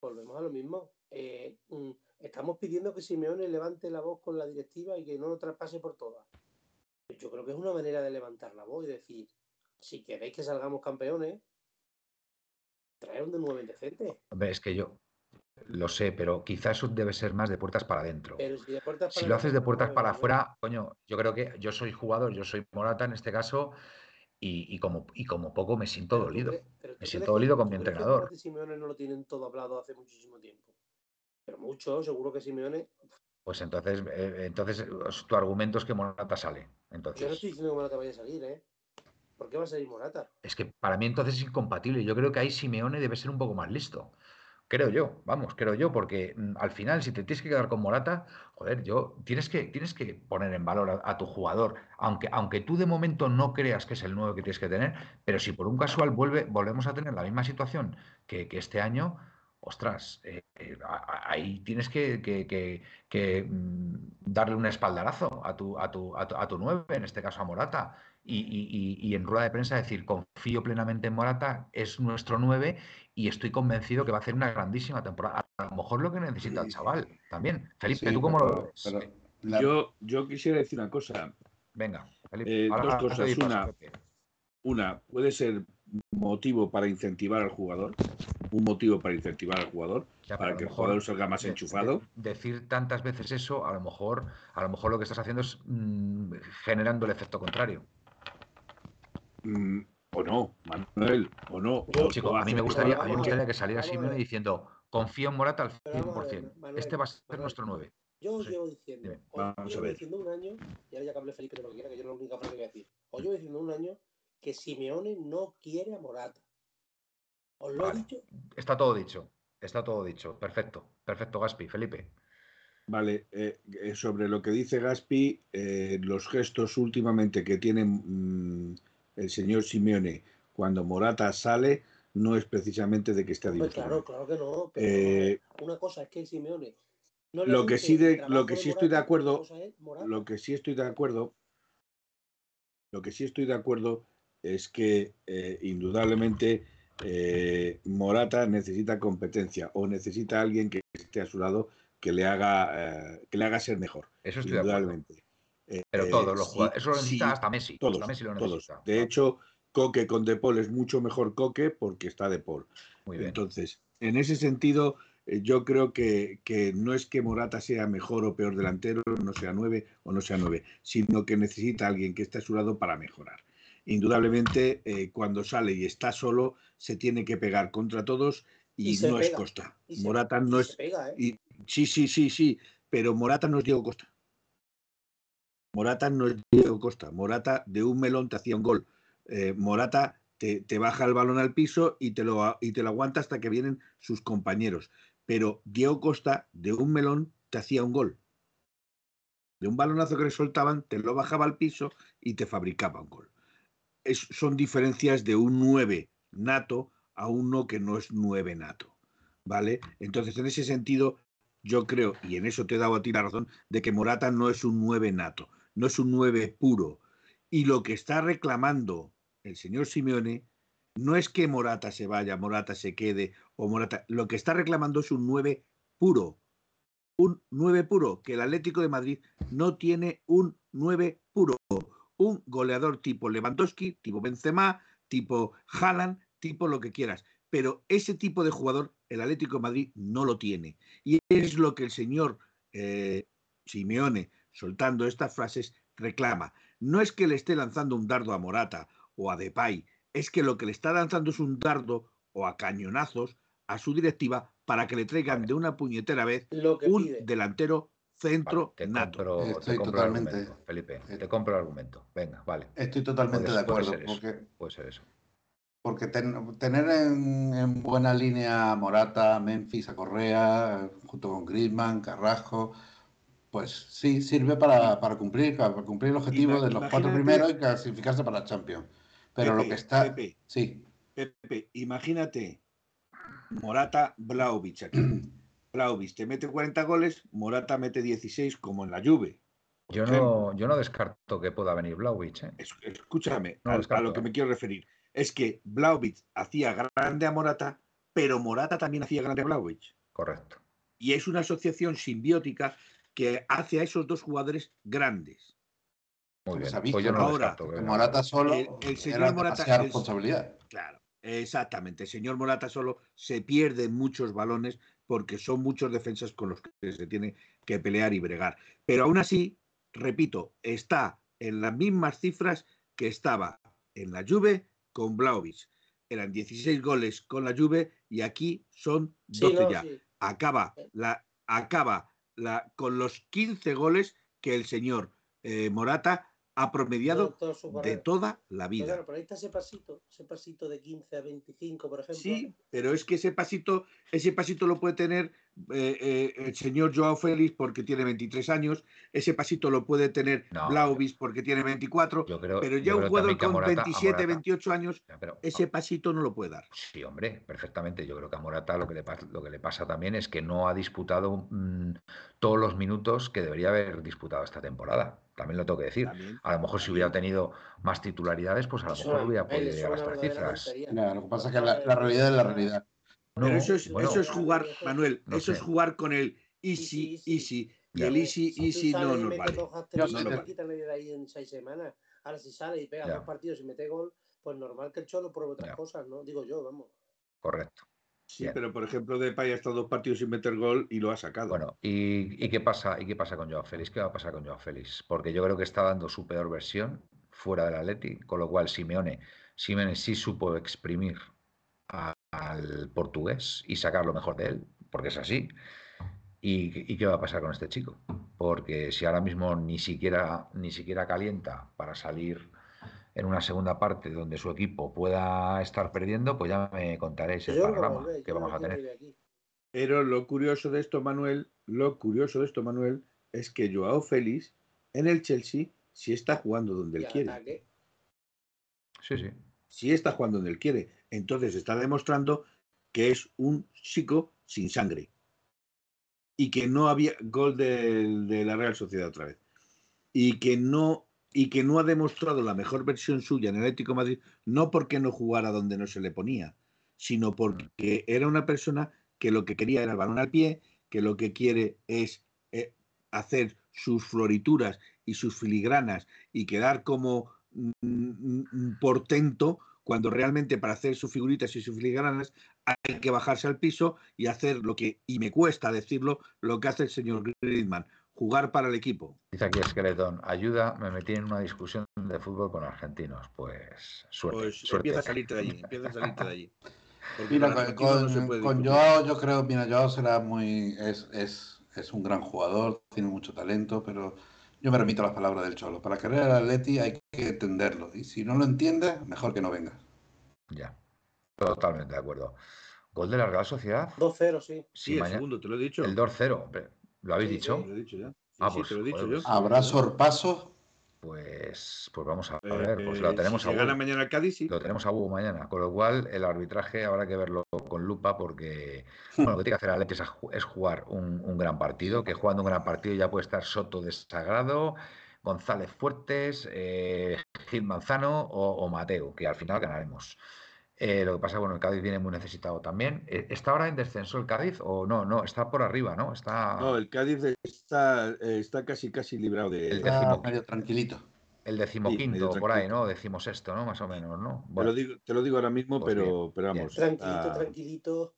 [0.00, 0.95] Volvemos a lo mismo.
[1.10, 1.90] Eh, mm,
[2.20, 5.80] estamos pidiendo que Simeone levante la voz con la directiva y que no lo traspase
[5.80, 6.24] por todas.
[7.18, 9.28] Yo creo que es una manera de levantar la voz y decir,
[9.80, 11.40] si queréis que salgamos campeones,
[12.98, 14.18] traer un de nuevo indecente.
[14.40, 14.98] Es que yo
[15.68, 18.36] lo sé, pero quizás eso debe ser más de puertas para adentro.
[18.36, 21.34] Pero si de puertas Si para lo haces de puertas para afuera, coño, yo creo
[21.34, 23.72] que yo soy jugador, yo soy Morata en este caso,
[24.38, 26.52] y, y como, y como poco me siento dolido.
[26.80, 28.34] pero Me siento dolido con mi que entrenador.
[28.36, 30.75] Simeone no lo tienen todo hablado hace muchísimo tiempo.
[31.46, 32.90] Pero mucho, seguro que Simeone.
[33.44, 34.84] Pues entonces, eh, entonces
[35.28, 36.62] tu argumento es que Morata sale.
[36.62, 38.64] Yo no Entonces, estoy diciendo que Morata vaya a salir, ¿eh?
[39.36, 40.30] ¿Por qué va a salir Morata?
[40.42, 42.04] es que para mí entonces es incompatible.
[42.04, 44.12] Yo creo que ahí Simeone debe ser un poco más listo.
[44.68, 47.80] Creo yo, vamos, creo yo, porque mm, al final, si te tienes que quedar con
[47.80, 52.28] Morata, joder, yo tienes que, tienes que poner en valor a, a tu jugador, aunque,
[52.32, 54.94] aunque tú de momento no creas que es el nuevo que tienes que tener,
[55.24, 58.80] pero si por un casual vuelve, volvemos a tener la misma situación que, que este
[58.80, 59.18] año,
[59.76, 60.78] ostras, eh, eh,
[61.24, 66.28] ahí tienes que, que- que- que, mm, darle un espaldarazo a tu, a tu, a
[66.28, 69.42] tu, a tu nueve, en este caso a Morata, y, y- y- y en rueda
[69.44, 72.76] de prensa decir, confío plenamente en Morata, es nuestro nueve
[73.14, 75.48] y estoy convencido que va a hacer una grandísima temporada.
[75.58, 77.68] A lo mejor lo que necesita el chaval también.
[77.80, 78.82] Felipe, Sí, ¿tú cómo lo ves?
[78.84, 79.00] pero
[79.42, 81.32] la- Yo, yo quisiera decir una cosa.
[81.74, 82.66] Venga, Felipe.
[82.66, 83.36] Eh, ahora- dos cosas.
[83.38, 83.68] Una.
[84.62, 85.62] Una, puede ser
[86.10, 87.94] motivo para incentivar al jugador,
[88.56, 91.50] un motivo para incentivar al jugador, Ya, para que el mejor jugador salga más de-
[91.50, 92.00] enchufado.
[92.14, 95.42] de- decir tantas veces eso, a lo mejor, a lo mejor lo que estás haciendo
[95.42, 96.32] es mm,
[96.64, 97.84] generando el efecto contrario.
[99.42, 99.80] Mm,
[100.12, 101.86] o no, Manuel, o no.
[101.88, 104.16] Yo, o- Chico, o a mí me gustaría, a mí me gustaría que saliera Simeone
[104.16, 106.52] diciendo, confío en Morata al Pero vamos a ver, 100%.
[106.56, 107.40] Manuel, Este va a ser Manuel.
[107.42, 107.92] nuestro 9.
[108.18, 108.52] Yo os Sí.
[108.52, 109.22] llevo diciendo, Dime.
[109.30, 109.92] os Vamos a llevo ver.
[109.92, 110.52] diciendo un año,
[110.90, 112.38] y ahora ya que hable Felipe de lo que quiera, que yo es la única
[112.38, 112.86] frase que voy a decir.
[113.10, 113.98] Os llevo diciendo un año
[114.40, 116.40] que Simeone no quiere a Morata.
[117.58, 117.98] Os lo Vale.
[118.00, 118.22] he dicho.
[118.56, 119.30] Está todo dicho.
[119.60, 120.38] Está todo dicho.
[120.38, 120.86] Perfecto.
[121.04, 121.68] Perfecto, Gaspi.
[121.68, 122.06] Felipe.
[122.88, 128.76] Vale, eh, eh, sobre lo que dice Gaspi, eh, los gestos últimamente que tiene mm,
[129.16, 131.82] el señor Simeone cuando Morata sale
[132.14, 134.04] no es precisamente de que esté Hombre, dilucionado.
[134.04, 134.70] claro, claro que no.
[134.72, 136.74] Pero Eh, una cosa es que Simeone.
[137.32, 139.42] no lo que sí de- lo que sí estoy de acuerdo-.
[140.06, 141.34] Lo que sí estoy de acuerdo,
[142.92, 144.04] lo que sí estoy de acuerdo
[144.42, 146.64] es que eh, indudablemente
[147.04, 151.68] eh, Morata necesita competencia o necesita alguien que esté a su lado
[152.00, 154.06] que le haga eh, que le haga ser mejor.
[154.22, 154.56] Eso estoy.
[154.56, 155.22] Indudablemente.
[155.90, 156.82] Pero eh, todos los sí, jugadores.
[156.82, 157.78] Eso lo necesita sí, hasta Messi.
[157.78, 158.70] todos, Hasta Messi lo todos.
[158.84, 159.38] De hecho,
[159.72, 162.66] Coque con De Paul es mucho mejor Coque porque está De Paul.
[163.04, 163.28] Muy bien.
[163.28, 168.36] Entonces, en ese sentido, yo creo que, que no es que Morata sea mejor o
[168.36, 172.38] peor delantero, no sea nueve o no sea nueve, sino que necesita alguien que esté
[172.38, 173.40] a su lado para mejorar.
[173.86, 178.44] Indudablemente, eh, cuando sale y está solo, se tiene que pegar contra todos
[178.76, 179.30] y, no es.
[179.30, 179.76] Costa.
[179.86, 180.74] Y Morata no es.
[180.74, 181.14] pega, ¿eh?
[181.16, 182.58] y- sí, sí, sí, sí,
[182.90, 184.12] pero Morata no es Diego Costa.
[185.72, 187.12] Morata no es Diego Costa.
[187.12, 188.86] Morata de un melón te hacía un gol.
[189.26, 192.88] Eh, Morata te, te baja el balón al piso y te, lo, y te lo
[192.88, 194.90] aguanta hasta que vienen sus compañeros.
[195.26, 198.18] Pero Diego Costa de un melón te hacía un gol.
[199.60, 203.10] De un balonazo que le soltaban, te lo bajaba al piso y te fabricaba un
[203.10, 203.30] gol.
[204.14, 208.94] Son diferencias de un 9 nato a uno que no es 9 nato.
[209.44, 209.80] ¿Vale?
[210.00, 211.18] Entonces, en ese sentido,
[211.62, 214.30] yo creo, y en eso te he dado a ti la razón, de que Morata
[214.30, 217.00] no es un 9 nato, no es un 9 puro.
[217.50, 219.12] Y lo que está reclamando
[219.44, 220.44] el señor Simeone
[220.96, 224.04] no es que Morata se vaya, Morata se quede o Morata.
[224.08, 225.64] Lo que está reclamando es un 9
[225.98, 226.38] puro.
[227.18, 229.18] Un 9 puro, que el Atlético de Madrid
[229.50, 231.56] no tiene un 9 puro.
[232.16, 237.24] Un goleador tipo Lewandowski, tipo Benzema, tipo Haaland, tipo lo que quieras.
[237.50, 240.76] Pero ese tipo de jugador el Atlético de Madrid no lo tiene.
[241.04, 242.38] Y es lo que el señor
[242.72, 243.26] eh,
[243.66, 246.52] Simeone, soltando estas frases, reclama.
[246.80, 250.42] No es que le esté lanzando un dardo a Morata o a Depay, es que
[250.42, 253.36] lo que le está lanzando es un dardo o a cañonazos
[253.66, 256.46] a su directiva para que le traigan de una puñetera vez
[256.86, 259.18] un delantero centro te nato.
[259.18, 262.06] Compro, Estoy te compro totalmente- el argumento, Felipe, eh, te compro el argumento.
[262.14, 262.66] Venga, vale.
[262.74, 263.98] Estoy totalmente Puede- de puede acuerdo.
[264.20, 265.02] ser eso, Puede ser eso.
[265.82, 272.00] porque ten- tener en, en buena línea a Morata, Memphis, a Correa, junto con Griezmann,
[272.00, 272.72] Carrasco,
[273.52, 277.50] pues sí, sirve para, para cumplir, para cumplir el objetivo Ima- de los cuatro primeros
[277.50, 278.84] y clasificarse para la Champions.
[279.34, 280.02] Pero lo que está.
[280.04, 280.82] Pepe, Sí,
[281.14, 282.60] Pepe, imagínate
[283.50, 284.98] Morata Blaovic aquí.
[285.76, 289.38] Blaovic te mete 40 goles, Morata mete 16 como en la Juve.
[289.90, 292.42] Yo no, yo no descarto que pueda venir Blaovic.
[292.44, 292.52] ¿eh?
[292.58, 294.22] Es- Escúchame, No, a- a, descarto, lo que ¿eh?
[294.22, 297.80] me quiero referir es que Blaovic hacía grande a Morata,
[298.12, 299.94] pero Morata también hacía grande a Blaovic.
[300.12, 300.56] Correcto.
[300.98, 302.74] Y es una asociación simbiótica
[303.14, 305.56] que hace a esos dos jugadores grandes.
[306.46, 306.92] Muy Como bien.
[306.92, 307.90] Pues yo no descarto Ahora, que venga.
[307.92, 310.56] Morata solo El- el señor era Morata responsabilidad.
[310.68, 312.04] Claro, exactamente.
[312.04, 316.92] El señor Morata solo se pierde muchos balones porque son muchos defensas con los que
[316.92, 317.34] se tiene
[317.64, 318.56] que pelear y bregar.
[318.84, 319.58] Pero aún así,
[319.92, 323.60] repito, está en las mismas cifras que estaba
[323.94, 325.68] en la Juve con Blaovic.
[326.08, 329.82] Eran 16 goles con la Juve y aquí son 12 Sí, no, ya.
[329.82, 330.00] sí.
[330.20, 337.34] Acaba, la, acaba la, con los 15 goles que el señor eh, Morata ha promediado
[337.34, 338.84] Todo- todo de toda la Pero vida.
[338.86, 342.20] claro, pero ahí está ese pasito, ese pasito de 15 a 25, por ejemplo.
[342.20, 345.32] Sí, pero es que ese pasito, ese pasito lo puede tener
[345.72, 350.44] eh, eh, el señor Joao Félix porque tiene 23 años, ese pasito lo puede tener
[350.50, 353.72] No, Blaovic porque tiene 24, Yo creo, pero yo ya un creo jugador con Morata-
[353.72, 356.64] a 27, Morata- 28 años, Ya, pero- ese pasito no lo puede dar.
[356.72, 358.06] Sí, hombre, perfectamente.
[358.06, 360.42] Yo creo que a Morata lo que le, lo que le pasa también es que
[360.42, 361.92] no ha disputado mm,
[362.38, 365.20] todos los minutos que debería haber disputado esta temporada.
[365.36, 366.06] También lo tengo que decir.
[366.06, 366.38] También.
[366.42, 367.52] A lo mejor si hubiera tenido
[367.82, 370.74] más titularidades, pues a lo mejor hubiera podido llegar a estas cifras.
[370.92, 372.86] lo que pasa es que la, la realidad es la realidad.
[373.36, 375.64] Pero No, eso es, bueno, eso es jugar, Manuel, no eso es sé.
[375.64, 379.54] jugar con el Easy, easy, easy, y el easy, Si easy no nos vale.
[379.54, 381.94] Yo no que- quitan de ahí en seis semanas.
[382.24, 383.16] Ahora, si sale y pega Ya.
[383.16, 385.76] dos partidos y mete gol, pues normal que el Cholo pruebe otras Ya.
[385.76, 386.24] cosas, ¿no?
[386.24, 386.88] Digo yo, vamos.
[387.38, 387.82] correcto.
[388.26, 388.54] Sí, Bien.
[388.54, 391.50] pero por ejemplo, Depay ha estado dos partidos sin meter gol y lo ha sacado.
[391.50, 392.96] Bueno, ¿y, y qué pasa?
[393.00, 393.90] ¿Y qué pasa con Joao Félix?
[393.90, 395.04] ¿Qué va a pasar con Joao Félix?
[395.06, 398.68] Porque yo creo que está dando su peor versión fuera del Atleti, con lo cual
[398.68, 399.20] Simeone,
[399.54, 401.18] Simeone sí supo exprimir
[402.38, 405.48] al portugués y sacar lo mejor de él, porque es así.
[406.40, 407.98] ¿Y, y qué va a pasar con este chico?
[408.36, 412.50] Porque si ahora mismo ni siquiera, ni siquiera calienta para salir
[413.16, 417.60] en una segunda parte donde su equipo pueda estar perdiendo, pues ya me contaréis el
[417.60, 418.98] panorama que vamos a tener.
[419.70, 424.54] Pero lo curioso de esto, Manuel, lo curioso de esto, Manuel, es que Joao Félix
[424.92, 427.64] en el Chelsea sí está jugando donde él quiere.
[429.00, 429.30] sí.
[429.68, 430.90] Sí está jugando donde él quiere.
[431.16, 432.44] Entonces está demostrando
[432.92, 435.10] que es un chico sin sangre.
[436.36, 439.38] Y que no había gol de, la Real Sociedad otra vez.
[440.12, 443.92] Y que no y que no ha demostrado la mejor versión suya en el Atlético
[443.92, 446.56] de Madrid, no porque no jugara donde no se le ponía,
[446.96, 451.02] sino porque era una persona que lo que quería era el balón al pie, que
[451.02, 452.72] lo que quiere es eh,
[453.10, 460.72] hacer sus florituras y sus filigranas y quedar como mm, mm, portento cuando realmente para
[460.72, 462.32] hacer sus figuritas y sus filigranas
[462.64, 466.66] hay que bajarse al piso y hacer lo que, y me cuesta decirlo, lo que
[466.66, 469.16] hace el señor Griezmann, jugar para el equipo.
[469.30, 473.28] Dice aquí Esqueletón, ayuda, me metí en una discusión de fútbol con argentinos.
[473.36, 474.40] Pues suerte.
[474.40, 474.88] Pues suerte.
[474.88, 476.52] empieza a salirte de allí, empieza a salirte de allí.
[477.30, 478.64] Mira, con con.
[478.64, 483.32] Joao yo creo, mira, Joao será muy, es, es, es un gran jugador, tiene mucho
[483.32, 484.16] talento, pero
[484.66, 485.80] yo me remito a las palabras del Cholo.
[485.80, 489.48] Para querer al Atleti hay que entenderlo, y si no lo entiendes, mejor que no
[489.48, 489.74] vengas.
[490.50, 490.76] Ya,
[491.36, 492.34] totalmente de acuerdo.
[492.92, 493.90] Gol de la Real Sociedad.
[493.96, 494.54] 2-0, sí.
[494.54, 495.84] Sí, Sí, el mañana- segundo, te lo he dicho.
[495.84, 496.70] El 2-0, hombre.
[497.02, 497.58] ¿Lo habéis Sí, dicho?
[497.60, 498.08] Te lo he dicho ya.
[498.08, 499.16] Sí, Ah, sí, pues, te lo he dicho joder, yo.
[499.22, 500.48] pues, ¿Habrá sorpasos?
[501.00, 504.08] Pues, pues vamos a Eh, ver, pues lo eh, tenemos si a gana mañana el
[504.08, 504.48] Cádiz, sí.
[504.48, 508.16] Lo tenemos a Hugo mañana, con lo cual el arbitraje habrá que verlo con lupa
[508.16, 508.84] porque
[509.16, 512.02] bueno, lo que tiene que hacer Atleti es, ju- es jugar un, un gran partido,
[512.02, 514.74] que jugando un gran partido ya puede estar Soto desagrado,
[515.22, 517.18] González Fuertes, eh,
[517.48, 520.18] Gil Manzano o, o Mateo, que al final ganaremos.
[520.78, 523.04] Eh, lo que pasa, bueno, el Cádiz viene muy necesitado también.
[523.06, 525.06] Eh, ¿Está ahora en descenso el Cádiz o no?
[525.06, 526.12] No, está por arriba, ¿no?
[526.12, 529.68] Está No, el Cádiz está, eh, está casi casi librado de.
[529.70, 529.82] El
[530.22, 531.00] medio tranquilito.
[531.44, 532.68] el decimoquinto, por ahí.
[532.68, 532.86] ¿no?
[532.86, 533.64] Decimosexto, ¿no?
[533.64, 534.28] Más o menos, ¿no?
[534.28, 536.74] lo Bueno, digo, te lo digo ahora mismo, Pues pero, pero vamos.
[536.74, 538.14] Tranquilito, está- tranquilito.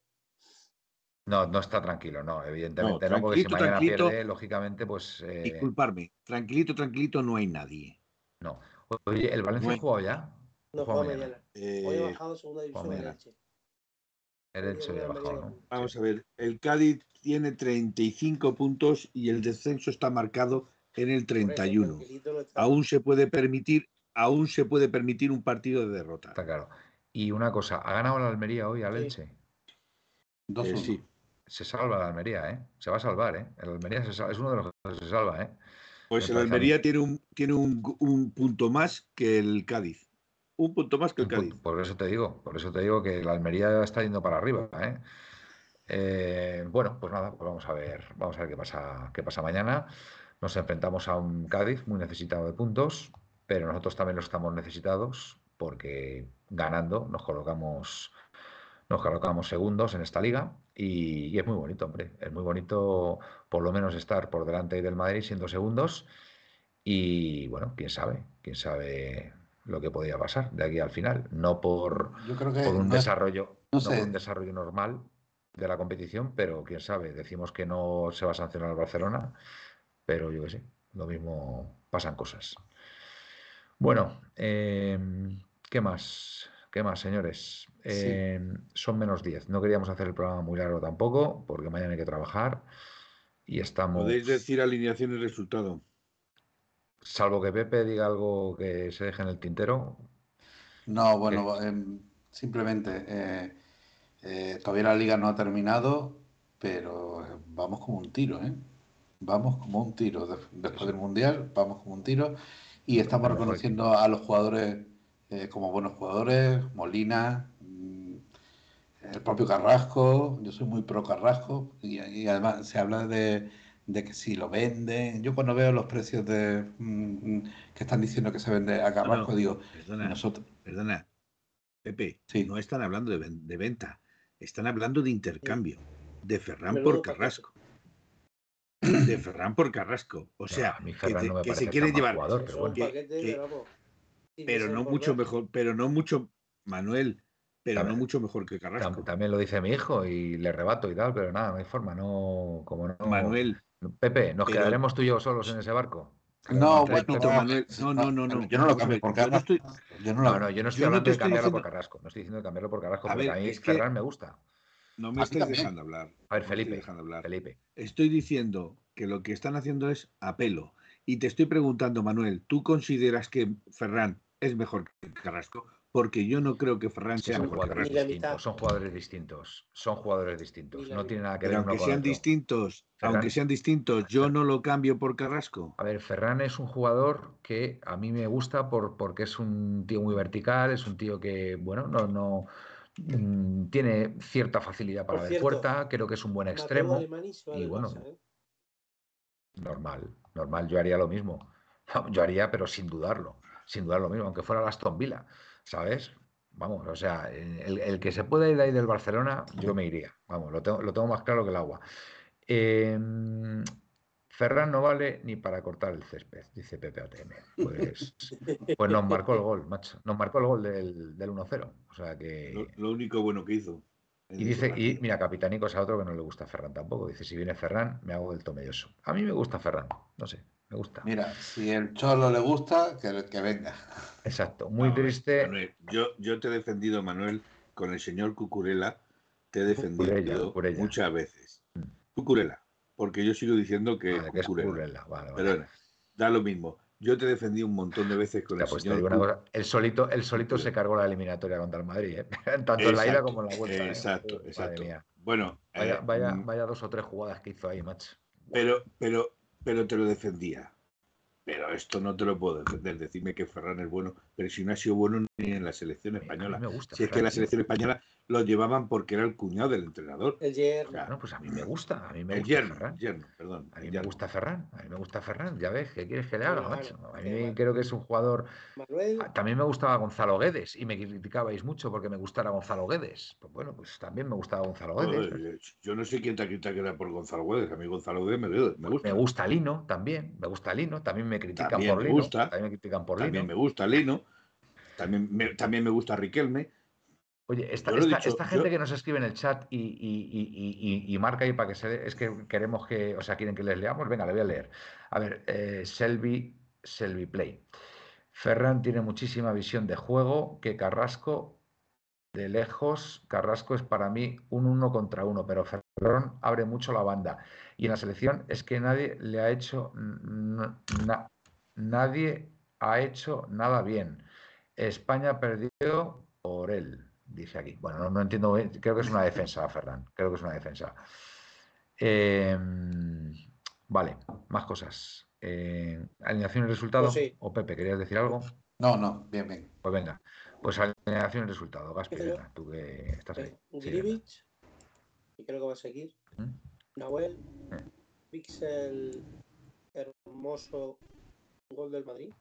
[1.27, 4.09] no, no está tranquilo, no, evidentemente No, no, porque si tranquilito, mañana tranquilito.
[4.09, 8.01] pierde, lógicamente, pues eh, Disculparme, tranquilito, tranquilito, no hay nadie.
[8.41, 8.59] no.
[9.05, 9.79] Oye, ¿el Valencia Bueno.
[9.79, 10.31] ha jugado ya?
[10.73, 11.43] No, Juega mañana.
[11.55, 13.13] Hoy ha Eh, bajado segunda división mañana.
[13.13, 13.35] leche.
[14.55, 15.59] El Elche había bajado, ¿no?
[15.71, 21.27] Vamos a ver, el Cádiz tiene 35 puntos y el descenso está marcado en el
[21.27, 22.01] 31.
[22.55, 26.31] Aún se puede permitir, aún se puede permitir un partido de derrota.
[26.31, 26.69] Está claro.
[27.13, 29.05] Y una cosa, ¿ha ganado la Almería hoy al Sí.
[29.05, 29.31] Elche?
[30.49, 31.03] Dos Eh, sí.
[31.47, 32.59] Se salva la Almería, ¿eh?
[32.79, 33.47] Se va a salvar, ¿eh?
[33.63, 35.51] El Almería se es uno de los que se salva, ¿eh?
[36.09, 40.08] Pues el Almería tiene un, tiene un, un punto más que el Cádiz.
[40.59, 41.55] Un punto más que el Cádiz.
[41.55, 44.69] Por eso te digo, por eso te digo que la Almería está yendo para arriba,
[44.83, 44.99] ¿eh?
[45.87, 49.41] Eh, bueno, pues nada, pues vamos a ver, vamos a ver qué pasa, qué pasa
[49.41, 49.87] mañana.
[50.41, 53.13] Nos enfrentamos a un Cádiz muy necesitado de puntos,
[53.47, 58.13] pero nosotros también lo estamos necesitados porque ganando nos colocamos,
[58.89, 62.17] nos colocamos segundos en esta liga y, y es muy bonito, hombre.
[62.21, 66.09] Es muy bonito por lo menos estar por delante del Madrid siendo segundos
[66.83, 69.38] y bueno, quién sabe, quién sabe
[69.69, 71.29] lo que podría pasar de aquí al final.
[71.31, 74.03] No por, Yo creo que por un no desarrollo, no no por sé.
[74.03, 75.01] un desarrollo normal
[75.55, 79.33] de la competición, pero quién sabe, decimos que no se va a sancionar al Barcelona,
[80.05, 80.65] pero yo qué sé,
[80.95, 82.55] lo mismo pasan cosas.
[83.79, 85.41] Bueno, em,
[85.71, 86.51] ¿qué más?
[86.71, 87.67] ¿Qué más, señores?
[87.85, 89.49] Em, son menos 10.
[89.49, 92.65] No queríamos hacer el programa muy largo tampoco, porque mañana hay que trabajar
[93.47, 95.83] y estamos, Podéis decir alineación y resultado.
[97.15, 99.97] Salvo que Pepe diga algo que se deje en el tintero,
[100.87, 102.01] No, bueno, em,
[102.31, 103.53] simplemente eh,
[104.23, 106.19] eh, todavía la liga no ha terminado,
[106.59, 108.55] pero eh, vamos como un tiro, ¿eh?
[109.21, 110.27] Vamos como un tiro.
[110.27, 112.35] De- Después del Mundial, vamos como un tiro.
[112.87, 114.87] Y estamos reconociendo a los jugadores
[115.51, 118.17] como buenos jugadores, Molina, mm,
[119.03, 123.51] el propio Carrasco, yo soy muy pro Carrasco, y, y además se habla de,
[123.89, 127.43] de que si lo venden, yo cuando veo los precios de mm, mm,
[127.75, 129.37] que están diciendo que se vende a Carrasco, no.
[129.37, 131.09] digo, Perdona, nosotros, perdona.
[131.83, 132.45] Pepe, Sí.
[132.45, 134.01] no están hablando de, ven- de venta,
[134.39, 135.79] están hablando de intercambio.
[136.23, 137.01] De Ferran por.
[137.01, 137.55] Carrasco.
[138.83, 140.29] De Ferran por Carrasco.
[140.37, 142.15] O sea, a mí que, Ferran te- no me que parece se quiere llevar.
[142.15, 142.75] jugador, pero un bueno.
[142.75, 146.31] que- paquete, que- pero no mucho mejor, pero no mucho,
[146.67, 147.25] Manuel,
[147.63, 149.03] pero También- no mucho mejor que Carrasco.
[149.03, 151.95] También lo dice mi hijo y le rebato y tal, pero nada, no hay forma,
[151.95, 152.97] no, como no.
[153.07, 153.63] Manuel,
[154.01, 156.13] Pepe, ¿nos pero- quedaremos tú y yo solos en ese barco?
[156.51, 157.19] No, bueno.
[157.25, 157.67] Manuel.
[157.81, 158.49] No, no, no, no.
[158.49, 159.61] Yo no lo cambio por yo no estoy-
[160.03, 162.01] Yo no lo No, no, yo no estoy Yo hablando de estoy cambiarlo por Carrasco.
[162.03, 163.93] No estoy diciendo de cambiarlo por Carrasco, A porque ver, a mí es que- Ferran
[163.93, 164.37] me gusta.
[164.97, 166.11] No me estáis dejando hablar.
[166.31, 167.23] A ver, Felipe, dejando hablar.
[167.23, 167.59] Felipe.
[167.77, 170.73] Estoy diciendo que lo que están haciendo es apelo.
[171.05, 175.67] Y te estoy preguntando, Manuel, ¿tú consideras que Ferran es mejor que Carrasco?
[175.91, 179.69] Porque yo no creo que Ferran sea son mejor jugadores la distintos, son jugadores distintos,
[179.73, 182.87] son jugadores distintos, la no tiene nada que Pero ver uno aunque con sean distintos,
[182.99, 185.75] Ferran- aunque sean distintos, yo no lo cambio por Carrasco.
[185.79, 189.87] A ver, Ferran es un jugador que a mí me gusta por, porque es un
[189.87, 192.47] tío muy vertical, es un tío que, bueno, no, no
[192.97, 197.09] mm, tiene cierta facilidad para cierto, puerta, creo que es un buen extremo.
[197.51, 198.19] Y bueno, ¿eh?
[199.57, 201.39] Normal, normal, yo haría lo mismo.
[202.11, 205.25] Yo haría, pero sin dudarlo, sin dudar lo mismo, aunque fuera el Aston Villa,
[205.69, 206.13] ¿sabes?
[206.51, 209.85] Vamos, o sea, el, el que se pueda ir de ahí del Barcelona, yo me
[209.85, 210.13] iría.
[210.27, 211.81] Vamos, lo tengo, lo tengo más claro que el agua.
[212.47, 212.99] Eh,
[214.29, 217.31] Ferran no vale ni para cortar el césped, dice Pepe ATM.
[217.57, 218.15] Pues,
[218.77, 220.01] pues nos marcó el gol, macho.
[220.05, 221.73] Nos marcó el gol del, del 1-0.
[221.91, 222.53] O sea que.
[222.55, 223.83] Lo, lo único bueno que hizo.
[224.31, 227.09] Y dice, y mira, Capitanico es a otro que no le gusta a Ferran tampoco.
[227.09, 228.89] Dice, si viene Ferran, me hago del tomelloso.
[229.05, 231.03] A mí me gusta Ferran, no sé, me gusta.
[231.05, 233.75] Mira, si el Cholo le gusta, que, que venga.
[234.25, 235.47] Exacto, muy No, triste.
[235.47, 237.43] Manuel, yo, yo te he defendido, Manuel,
[237.75, 239.01] con el señor Cucurela,
[239.51, 240.79] te he defendido Cucurella, Cucurella.
[240.79, 241.63] muchas veces.
[242.15, 242.61] Cucurela,
[242.97, 244.69] porque yo sigo diciendo que, Vale, que es Cucurella.
[244.69, 245.45] Currela, vale, vale.
[245.45, 245.69] Perdona,
[246.15, 246.79] da lo mismo.
[247.01, 249.45] Yo te he defendido un montón de veces con Ya, el pues señor una cosa,
[249.53, 252.27] el solito, el solito se cargó la eliminatoria contra el Madrid, ¿eh?
[252.67, 253.85] tanto en la ida como en la vuelta.
[253.85, 253.89] ¿eh?
[253.89, 254.83] Exacto, Madre exacto.
[254.83, 255.07] mía.
[255.15, 258.17] Bueno, Vaya, eh, vaya, mm, vaya dos o tres jugadas que hizo ahí, macho.
[258.51, 260.73] pero, pero, pero te lo defendía.
[261.45, 262.99] Pero esto no te lo puedo defender.
[262.99, 266.15] Decirme que Ferran es bueno, pero si no ha sido bueno ni en la selección
[266.15, 266.61] española.
[266.61, 266.95] me gusta.
[266.95, 270.37] Si es que Ferran, la selección española lo llevaban porque era el cuñado del entrenador.
[270.41, 272.97] El Yer, Bueno, pues a mí me gusta, a mí me El gusta yerno, Ferran.
[272.99, 273.69] yerno, perdón.
[273.73, 274.07] A mí el me yerno.
[274.07, 276.77] gusta Ferran, a mí me gusta Ferran, ya ves, ¿qué quieres que le Claro, haga,
[276.77, 276.97] macho?
[276.99, 277.55] claro, A mí va.
[277.55, 278.45] creo que es un jugador...
[278.77, 282.87] Manuel, Ah, También me gustaba Gonzalo Guedes y me criticabais mucho porque me gustara Gonzalo
[282.87, 283.37] Guedes.
[283.41, 285.31] Pues bueno, pues también me gustaba Gonzalo Guedes.
[285.31, 287.73] Joder, yo no sé quién te ha quitado que era por Gonzalo Guedes.
[287.73, 289.09] A mí Gonzalo Guedes me, me gusta.
[289.09, 292.21] Me gusta Lino también, me gusta Lino, también me critican También por me Lino.
[292.21, 292.51] gusta.
[292.51, 293.55] También me critican por También Lino.
[293.55, 294.25] me gusta Lino.
[294.99, 296.73] También me, también me gusta Riquelme.
[297.47, 301.15] Oye, esta, esta- dicho, esta gente yo- que nos escribe en el chat y, y-
[301.15, 303.79] y- marca ahí para que se es que queremos que, o sea, quieren que les
[303.79, 304.09] leamos.
[304.09, 304.71] Venga, le voy a leer.
[305.11, 307.65] A ver, eh, Selby, Selby Play.
[308.33, 311.61] Ferran tiene muchísima visión de juego, que Carrasco
[312.35, 317.03] de lejos, Carrasco es para mí un uno contra uno, pero Ferran abre mucho la
[317.03, 317.39] banda.
[317.77, 319.93] Y en la selección es que nadie le ha hecho
[321.77, 324.23] nadie ha hecho nada bien.
[324.79, 327.77] España perdió por él, dice aquí.
[327.81, 330.95] Bueno, no, entiendo, creo que es una defensa, Ferran, creo que es una defensa.
[331.97, 333.35] Em,
[333.89, 334.17] vale,
[334.49, 335.27] más cosas.
[335.41, 337.11] Eh, alineación y resultado.
[337.13, 338.41] Pues ¿O Pepe, querías decir algo?
[338.79, 339.69] No, no, bien, bien.
[339.83, 340.21] Pues venga,
[340.63, 341.93] pues alineación y resultado.
[341.93, 342.17] Gaspi,
[342.55, 343.53] tú que estás ahí.
[343.73, 344.47] Grivich,
[345.39, 346.15] y creo que va a seguir.
[346.37, 347.01] ¿Mm?
[347.01, 347.37] Nahuel,
[347.71, 348.31] ¿Mm?
[348.31, 349.25] Pixel
[349.93, 350.99] hermoso,
[351.71, 352.33] gol del Madrid.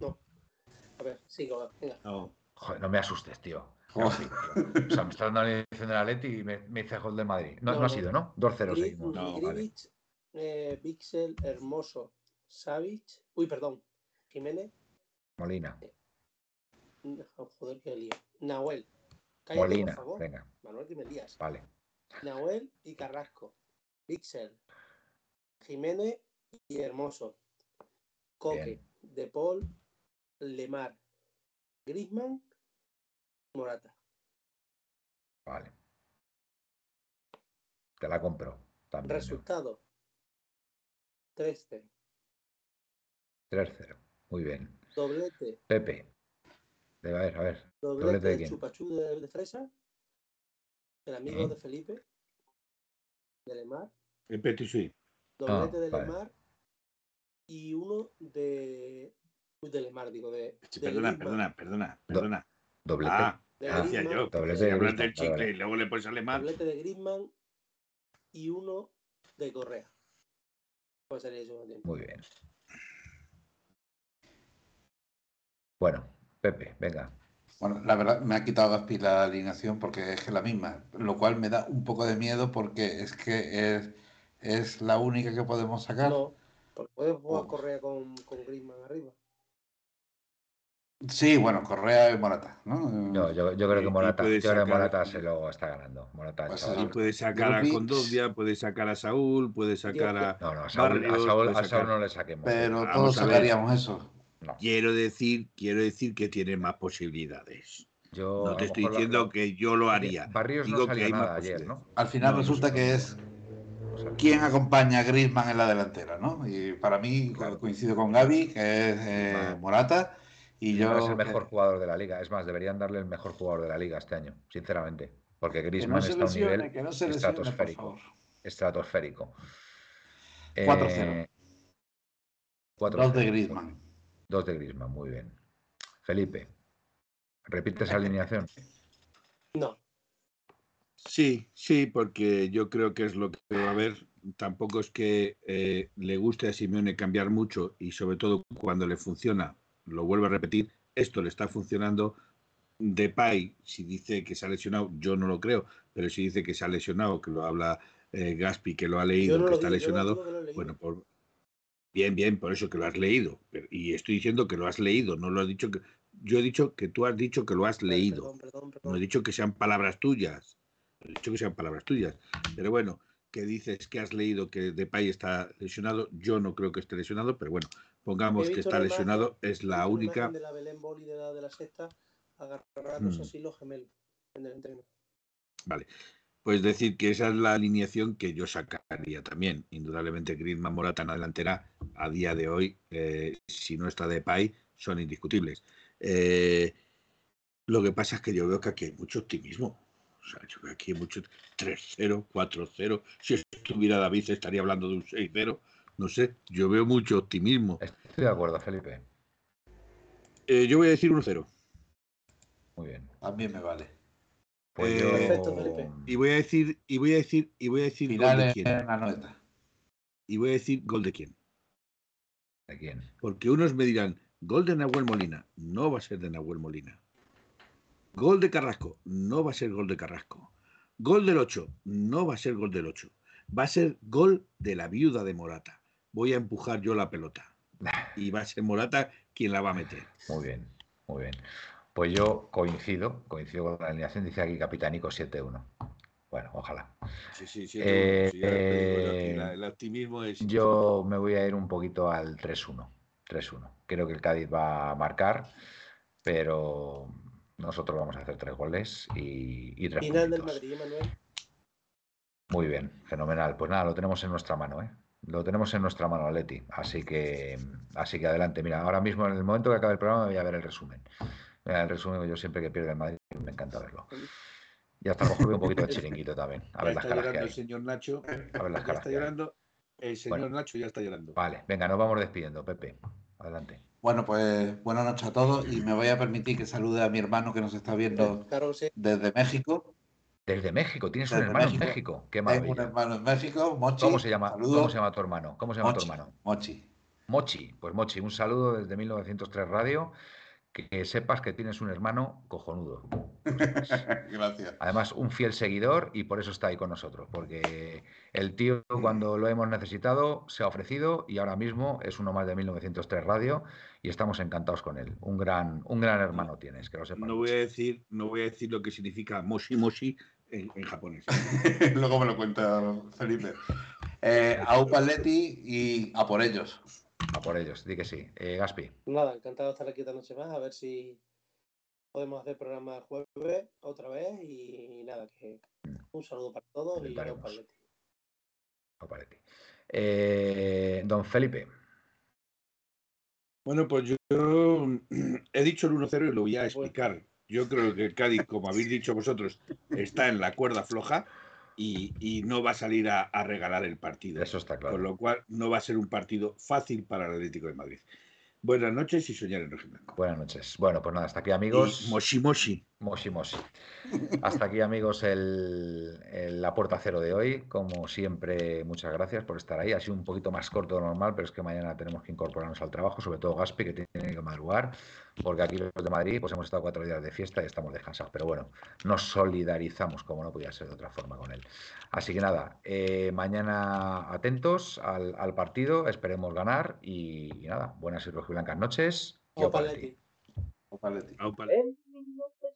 [0.00, 0.18] No.
[0.98, 1.98] A ver, sigo, venga.
[2.04, 2.34] No.
[2.54, 3.66] Joder, no me asustes, tío.
[3.94, 7.16] o sea, me está dando la edición de la Leti y me, me dice gol
[7.16, 7.58] del Madrid.
[7.62, 8.34] No, no, ha sido, ¿no?
[8.36, 9.14] 2-0 seguimos.
[9.14, 9.88] No, Grivich,
[10.32, 12.12] eh, Pixel, Hermoso,
[12.46, 13.82] Savic, uy, perdón,
[14.28, 14.72] Jiménez.
[15.36, 15.78] Molina.
[15.80, 15.92] Eh,
[17.58, 18.12] joder, qué lío.
[18.40, 18.86] Nahuel.
[19.44, 20.20] Cállate, Molina, por favor.
[20.20, 20.46] venga.
[20.62, 21.36] Manuel que me lías.
[21.38, 21.62] Vale.
[22.22, 23.54] Nahuel y Carrasco.
[24.06, 24.56] Pixel,
[25.62, 26.18] Jiménez
[26.68, 27.36] y Hermoso.
[28.38, 29.66] Coque, De Paul,
[30.40, 30.96] Lemar,
[31.86, 32.42] Grisman,
[33.54, 33.94] Morata.
[35.46, 35.72] Vale.
[37.98, 38.58] Te la compro.
[38.88, 39.80] También, Resultado.
[41.36, 41.82] 3-0.
[43.50, 43.96] 3-0.
[44.30, 44.78] Muy bien.
[44.94, 45.60] Doblete.
[45.66, 46.12] Pepe.
[47.02, 47.72] A ver, a ver.
[47.80, 48.48] Doblete, Doblete de?
[48.48, 49.70] Chupachú de, de, Fresa.
[51.04, 52.04] El amigo de Felipe.
[53.46, 53.90] De Lemar.
[54.28, 54.94] El Petit sí.
[55.38, 56.06] Doblete ah, de vale.
[56.06, 56.32] Lemar.
[57.46, 59.14] Y uno de.
[59.64, 60.58] Uy, de Lemar, digo, de.
[60.68, 62.46] Sí, perdona, de perdona, perdona, perdona.
[62.84, 63.14] Doblete.
[63.14, 64.26] Ah, decía yo.
[64.26, 66.42] Doblete de Griezmann, del chicle y luego le pones a Lemar.
[66.42, 67.32] Doblete de Griezmann
[68.32, 68.90] y uno
[69.38, 69.90] de Correa.
[71.84, 72.20] Muy bien.
[75.80, 76.06] Bueno,
[76.42, 77.10] Pepe, venga.
[77.58, 81.36] Bueno, la verdad me ha quitado Gaspi la alineación porque es la misma, lo cual
[81.36, 83.94] me da un poco de miedo porque es que es,
[84.40, 86.10] es la única que podemos sacar.
[86.10, 86.34] No,
[86.74, 89.12] porque puedes jugar Correa con, con Griezmann arriba.
[91.08, 93.12] Sí, bueno, Correa y Morata, ¿no?
[93.12, 96.08] yo, yo, creo que Morata, yo creo que Morata se lo está ganando.
[96.14, 100.38] Morata, pues puede sacar a Condovia, puede sacar a Saúl, puede sacar a.
[100.40, 102.44] No, no, a Saúl, a Saúl, a Saúl no le saquemos.
[102.44, 104.10] Pero todos sacaríamos eso.
[104.58, 107.86] Quiero decir, quiero decir que tiene más posibilidades.
[108.12, 110.28] Yo, no te estoy diciendo que yo lo haría.
[110.32, 111.82] Barrios Digo no que hay nada ayer, ¿no?
[111.96, 113.16] Al final resulta que es
[114.16, 116.46] quién acompaña a Griezmann en la delantera, ¿no?
[116.46, 120.16] Y para mí coincido con Gaby, que es eh, Morata
[120.60, 122.20] y yo es el mejor jugador de la liga.
[122.20, 125.12] Es más, deberían darle el mejor jugador de la liga este año, sinceramente.
[125.38, 127.98] Porque Griezmann está a un nivel estratosférico.
[128.42, 129.34] Estratosférico.
[130.56, 131.28] 4-0.
[132.76, 133.80] 4 Dos de Griezmann.
[134.28, 135.32] Dos de Griezmann, muy bien.
[136.02, 136.48] Felipe,
[137.44, 138.46] ¿repites esa alineación?
[139.54, 139.78] No.
[140.96, 144.08] Sí, sí, porque yo creo que es lo que va a haber.
[144.36, 148.96] Tampoco es que eh, le guste a Simeone cambiar mucho y sobre todo cuando le
[148.96, 152.16] funciona, lo vuelvo a repetir, esto le está funcionando.
[152.78, 156.54] Depay, si dice que se ha lesionado, yo no lo creo, pero si dice que
[156.54, 157.78] se ha lesionado, que lo habla
[158.12, 160.24] eh, Gaspi, que lo ha leído, que está lesionado,
[160.54, 161.04] bueno, por,
[161.92, 163.40] bien, bien, por eso que lo has leído.
[163.70, 165.80] y estoy diciendo que lo has leído, no lo he dicho que.
[166.22, 168.34] Yo he dicho que tú has dicho que lo has leído.
[168.84, 170.56] No he dicho que sean palabras tuyas.
[171.00, 172.16] He dicho que sean palabras tuyas.
[172.54, 173.00] Pero bueno,
[173.34, 177.36] que dices que has leído que Depay está lesionado, yo no creo que esté lesionado,
[177.36, 177.68] pero bueno,
[178.04, 180.28] pongamos que está lesionado, es la única.
[180.28, 181.88] De la Belén Boli de la, de la sexta,
[182.38, 183.22] agarrados mm.
[183.22, 183.88] así los gemelos
[184.34, 184.82] en el entreno.
[185.64, 185.86] Vale.
[186.42, 189.66] Pues decir que esa es la alineación que yo sacaría también.
[189.70, 194.20] Indudablemente, Griezmann Morata en la delantera, a día de hoy, eh, si no está de
[194.20, 195.64] Pay, son indiscutibles.
[195.98, 196.74] Eh,
[197.64, 199.88] lo que pasa es que yo veo que aquí hay mucho optimismo.
[200.22, 201.22] O sea, yo veo aquí hay mucho
[201.56, 203.02] 3-0, 4-0.
[203.22, 205.58] Si estuviera David, estaría hablando de un 6-0
[205.96, 207.78] no sé, yo veo mucho optimismo.
[207.80, 209.00] Estoy de acuerdo, Felipe.
[210.46, 211.46] Eh, yo voy a decir 1-0.
[212.76, 213.08] Muy bien.
[213.20, 213.88] También me vale.
[214.72, 215.10] Pues yo...
[215.10, 215.90] Perfecto, Felipe.
[216.06, 218.64] Y voy a decir, y voy a decir, y voy a decir gol de quién.
[218.64, 219.40] La
[220.26, 221.36] y voy a decir gol de quién.
[222.66, 223.02] ¿De quién?
[223.20, 225.46] Porque unos me dirán, gol de Nahuel Molina.
[225.56, 226.98] No va a ser de Nahuel Molina.
[228.14, 228.98] Gol de Carrasco.
[229.04, 230.52] No va a ser gol de Carrasco.
[230.98, 231.68] Gol del 8.
[231.84, 233.08] No va a ser gol del 8.
[233.56, 235.83] Va a ser gol de la viuda de Morata
[236.14, 237.44] voy a empujar yo la pelota.
[238.16, 240.04] Y va a ser Morata quien la va a meter.
[240.28, 240.66] Muy bien,
[241.06, 241.34] muy bien.
[241.92, 245.62] Pues yo coincido, coincido con la alineación, dice aquí Capitánico 7-1.
[246.30, 246.96] Bueno, ojalá.
[247.32, 247.80] Sí, sí, sí.
[247.82, 248.30] Eh,
[249.52, 250.40] el optimismo es.
[250.40, 252.88] Yo me voy a ir un poquito al 3-1.
[253.28, 253.70] 3-1.
[253.86, 255.46] Creo que el Cádiz va a marcar,
[256.22, 257.06] pero
[257.58, 260.42] nosotros vamos a hacer tres goles y, y tres Final del.
[260.42, 261.10] Madrid, Manuel.
[262.50, 263.56] Muy bien, fenomenal.
[263.56, 264.90] Pues nada, lo tenemos en nuestra mano, ¿eh?
[265.26, 266.62] Lo tenemos en nuestra mano, Leti.
[266.70, 267.58] Así que,
[267.94, 268.62] así que adelante.
[268.62, 271.02] Mira, ahora mismo, en el momento que acabe el programa, voy a ver el resumen.
[271.64, 274.06] Mira, el resumen que yo siempre que pierdo el Madrid, me encanta verlo.
[275.00, 276.62] Y hasta a lo mejor veo un poquito de chiringuito también.
[276.74, 277.52] A Ya ver las caras que llorando el hay.
[277.54, 278.22] señor Nacho.
[278.52, 279.14] A ver las Ya caras está que hay.
[279.14, 279.54] llorando.
[279.98, 280.54] El señor Bueno.
[280.56, 281.32] Nacho ya está llorando.
[281.34, 282.98] Vale, venga, nos vamos despidiendo, Pepe.
[283.38, 283.80] Adelante.
[284.02, 287.18] Bueno, pues buenas noches a todos y me voy a permitir que salude a mi
[287.18, 288.88] hermano que nos está viendo Claro que sí.
[288.94, 289.93] desde México.
[290.46, 292.28] Desde México, tienes un hermano en México.
[292.30, 292.82] Qué Tengo un maravilla.
[292.82, 294.04] hermano en México, Mochi.
[294.04, 294.52] ¿Cómo se llama?
[294.52, 295.56] ¿Cómo se llama tu hermano?
[295.58, 296.32] ¿Cómo se llama tu Mochi, hermano?
[296.44, 296.90] Mochi.
[297.28, 300.12] Mochi, pues Mochi, un saludo desde 1903 Radio.
[300.72, 303.08] Que, que sepas que tienes un hermano cojonudo.
[303.44, 304.74] Gracias.
[304.80, 307.28] Además, un fiel seguidor y por eso está ahí con nosotros.
[307.30, 312.32] Porque el tío, cuando lo hemos necesitado, se ha ofrecido y ahora mismo es uno
[312.32, 313.62] más de 1903 Radio
[314.02, 315.16] y estamos encantados con él.
[315.20, 317.28] Un gran, un gran hermano tienes, que lo sepas.
[317.28, 320.16] No voy a decir, no voy a decir lo que significa moshi moshi
[320.60, 321.24] en, en japonés.
[321.94, 323.52] Luego me lo cuenta Felipe.
[324.22, 326.80] Eh, a Upaletti y a por ellos.
[327.34, 328.26] A por ellos, di que sí.
[328.36, 330.52] Eh, Gaspi, Nada, encantado de estar aquí esta noche más.
[330.52, 331.18] A ver si
[332.12, 334.40] podemos hacer programa el jueves otra vez.
[334.42, 335.60] Y nada, que
[336.12, 337.38] un saludo para todos y Intentaremos.
[337.38, 337.68] un palete.
[339.00, 339.36] o para ti.
[339.88, 341.66] Eh, don Felipe,
[343.64, 344.16] Bueno, pues yo
[345.52, 347.22] he dicho el 1-0 y lo voy a explicar.
[347.48, 351.26] Yo creo que el Cádiz, como habéis dicho vosotros, está en la cuerda floja
[351.76, 354.42] y, y no va a salir a, a regalar el partido.
[354.42, 354.94] eso está claro.
[354.94, 357.98] Con lo cual no va a ser un partido fácil para el Atlético de Madrid.
[358.62, 360.14] Buenas noches y soñar en blanco.
[360.16, 360.76] Buenas noches.
[360.78, 362.06] Bueno, pues nada, hasta aquí amigos.
[362.06, 362.86] Y moshi moshi.
[363.00, 363.56] Moshi Moshi.
[364.42, 367.62] Hasta aquí, amigos, el, el, la puerta cero de hoy.
[367.62, 369.92] Como siempre, muchas gracias por estar ahí.
[369.92, 372.32] Ha sido un poquito más corto de lo normal, pero es que mañana tenemos que
[372.32, 374.92] incorporarnos al trabajo, sobre todo Gaspi, que tiene que madrugar,
[375.42, 378.32] porque aquí los de Madrid pues hemos estado cuatro días de fiesta y estamos descansados.
[378.32, 378.70] Pero bueno,
[379.04, 381.60] nos solidarizamos, como no podía ser de otra forma, con él.
[382.10, 388.30] Así que nada, eh, mañana atentos al, al, partido, esperemos ganar y, nada, buenas y
[388.30, 389.40] blancas noches.
[389.56, 389.64] Y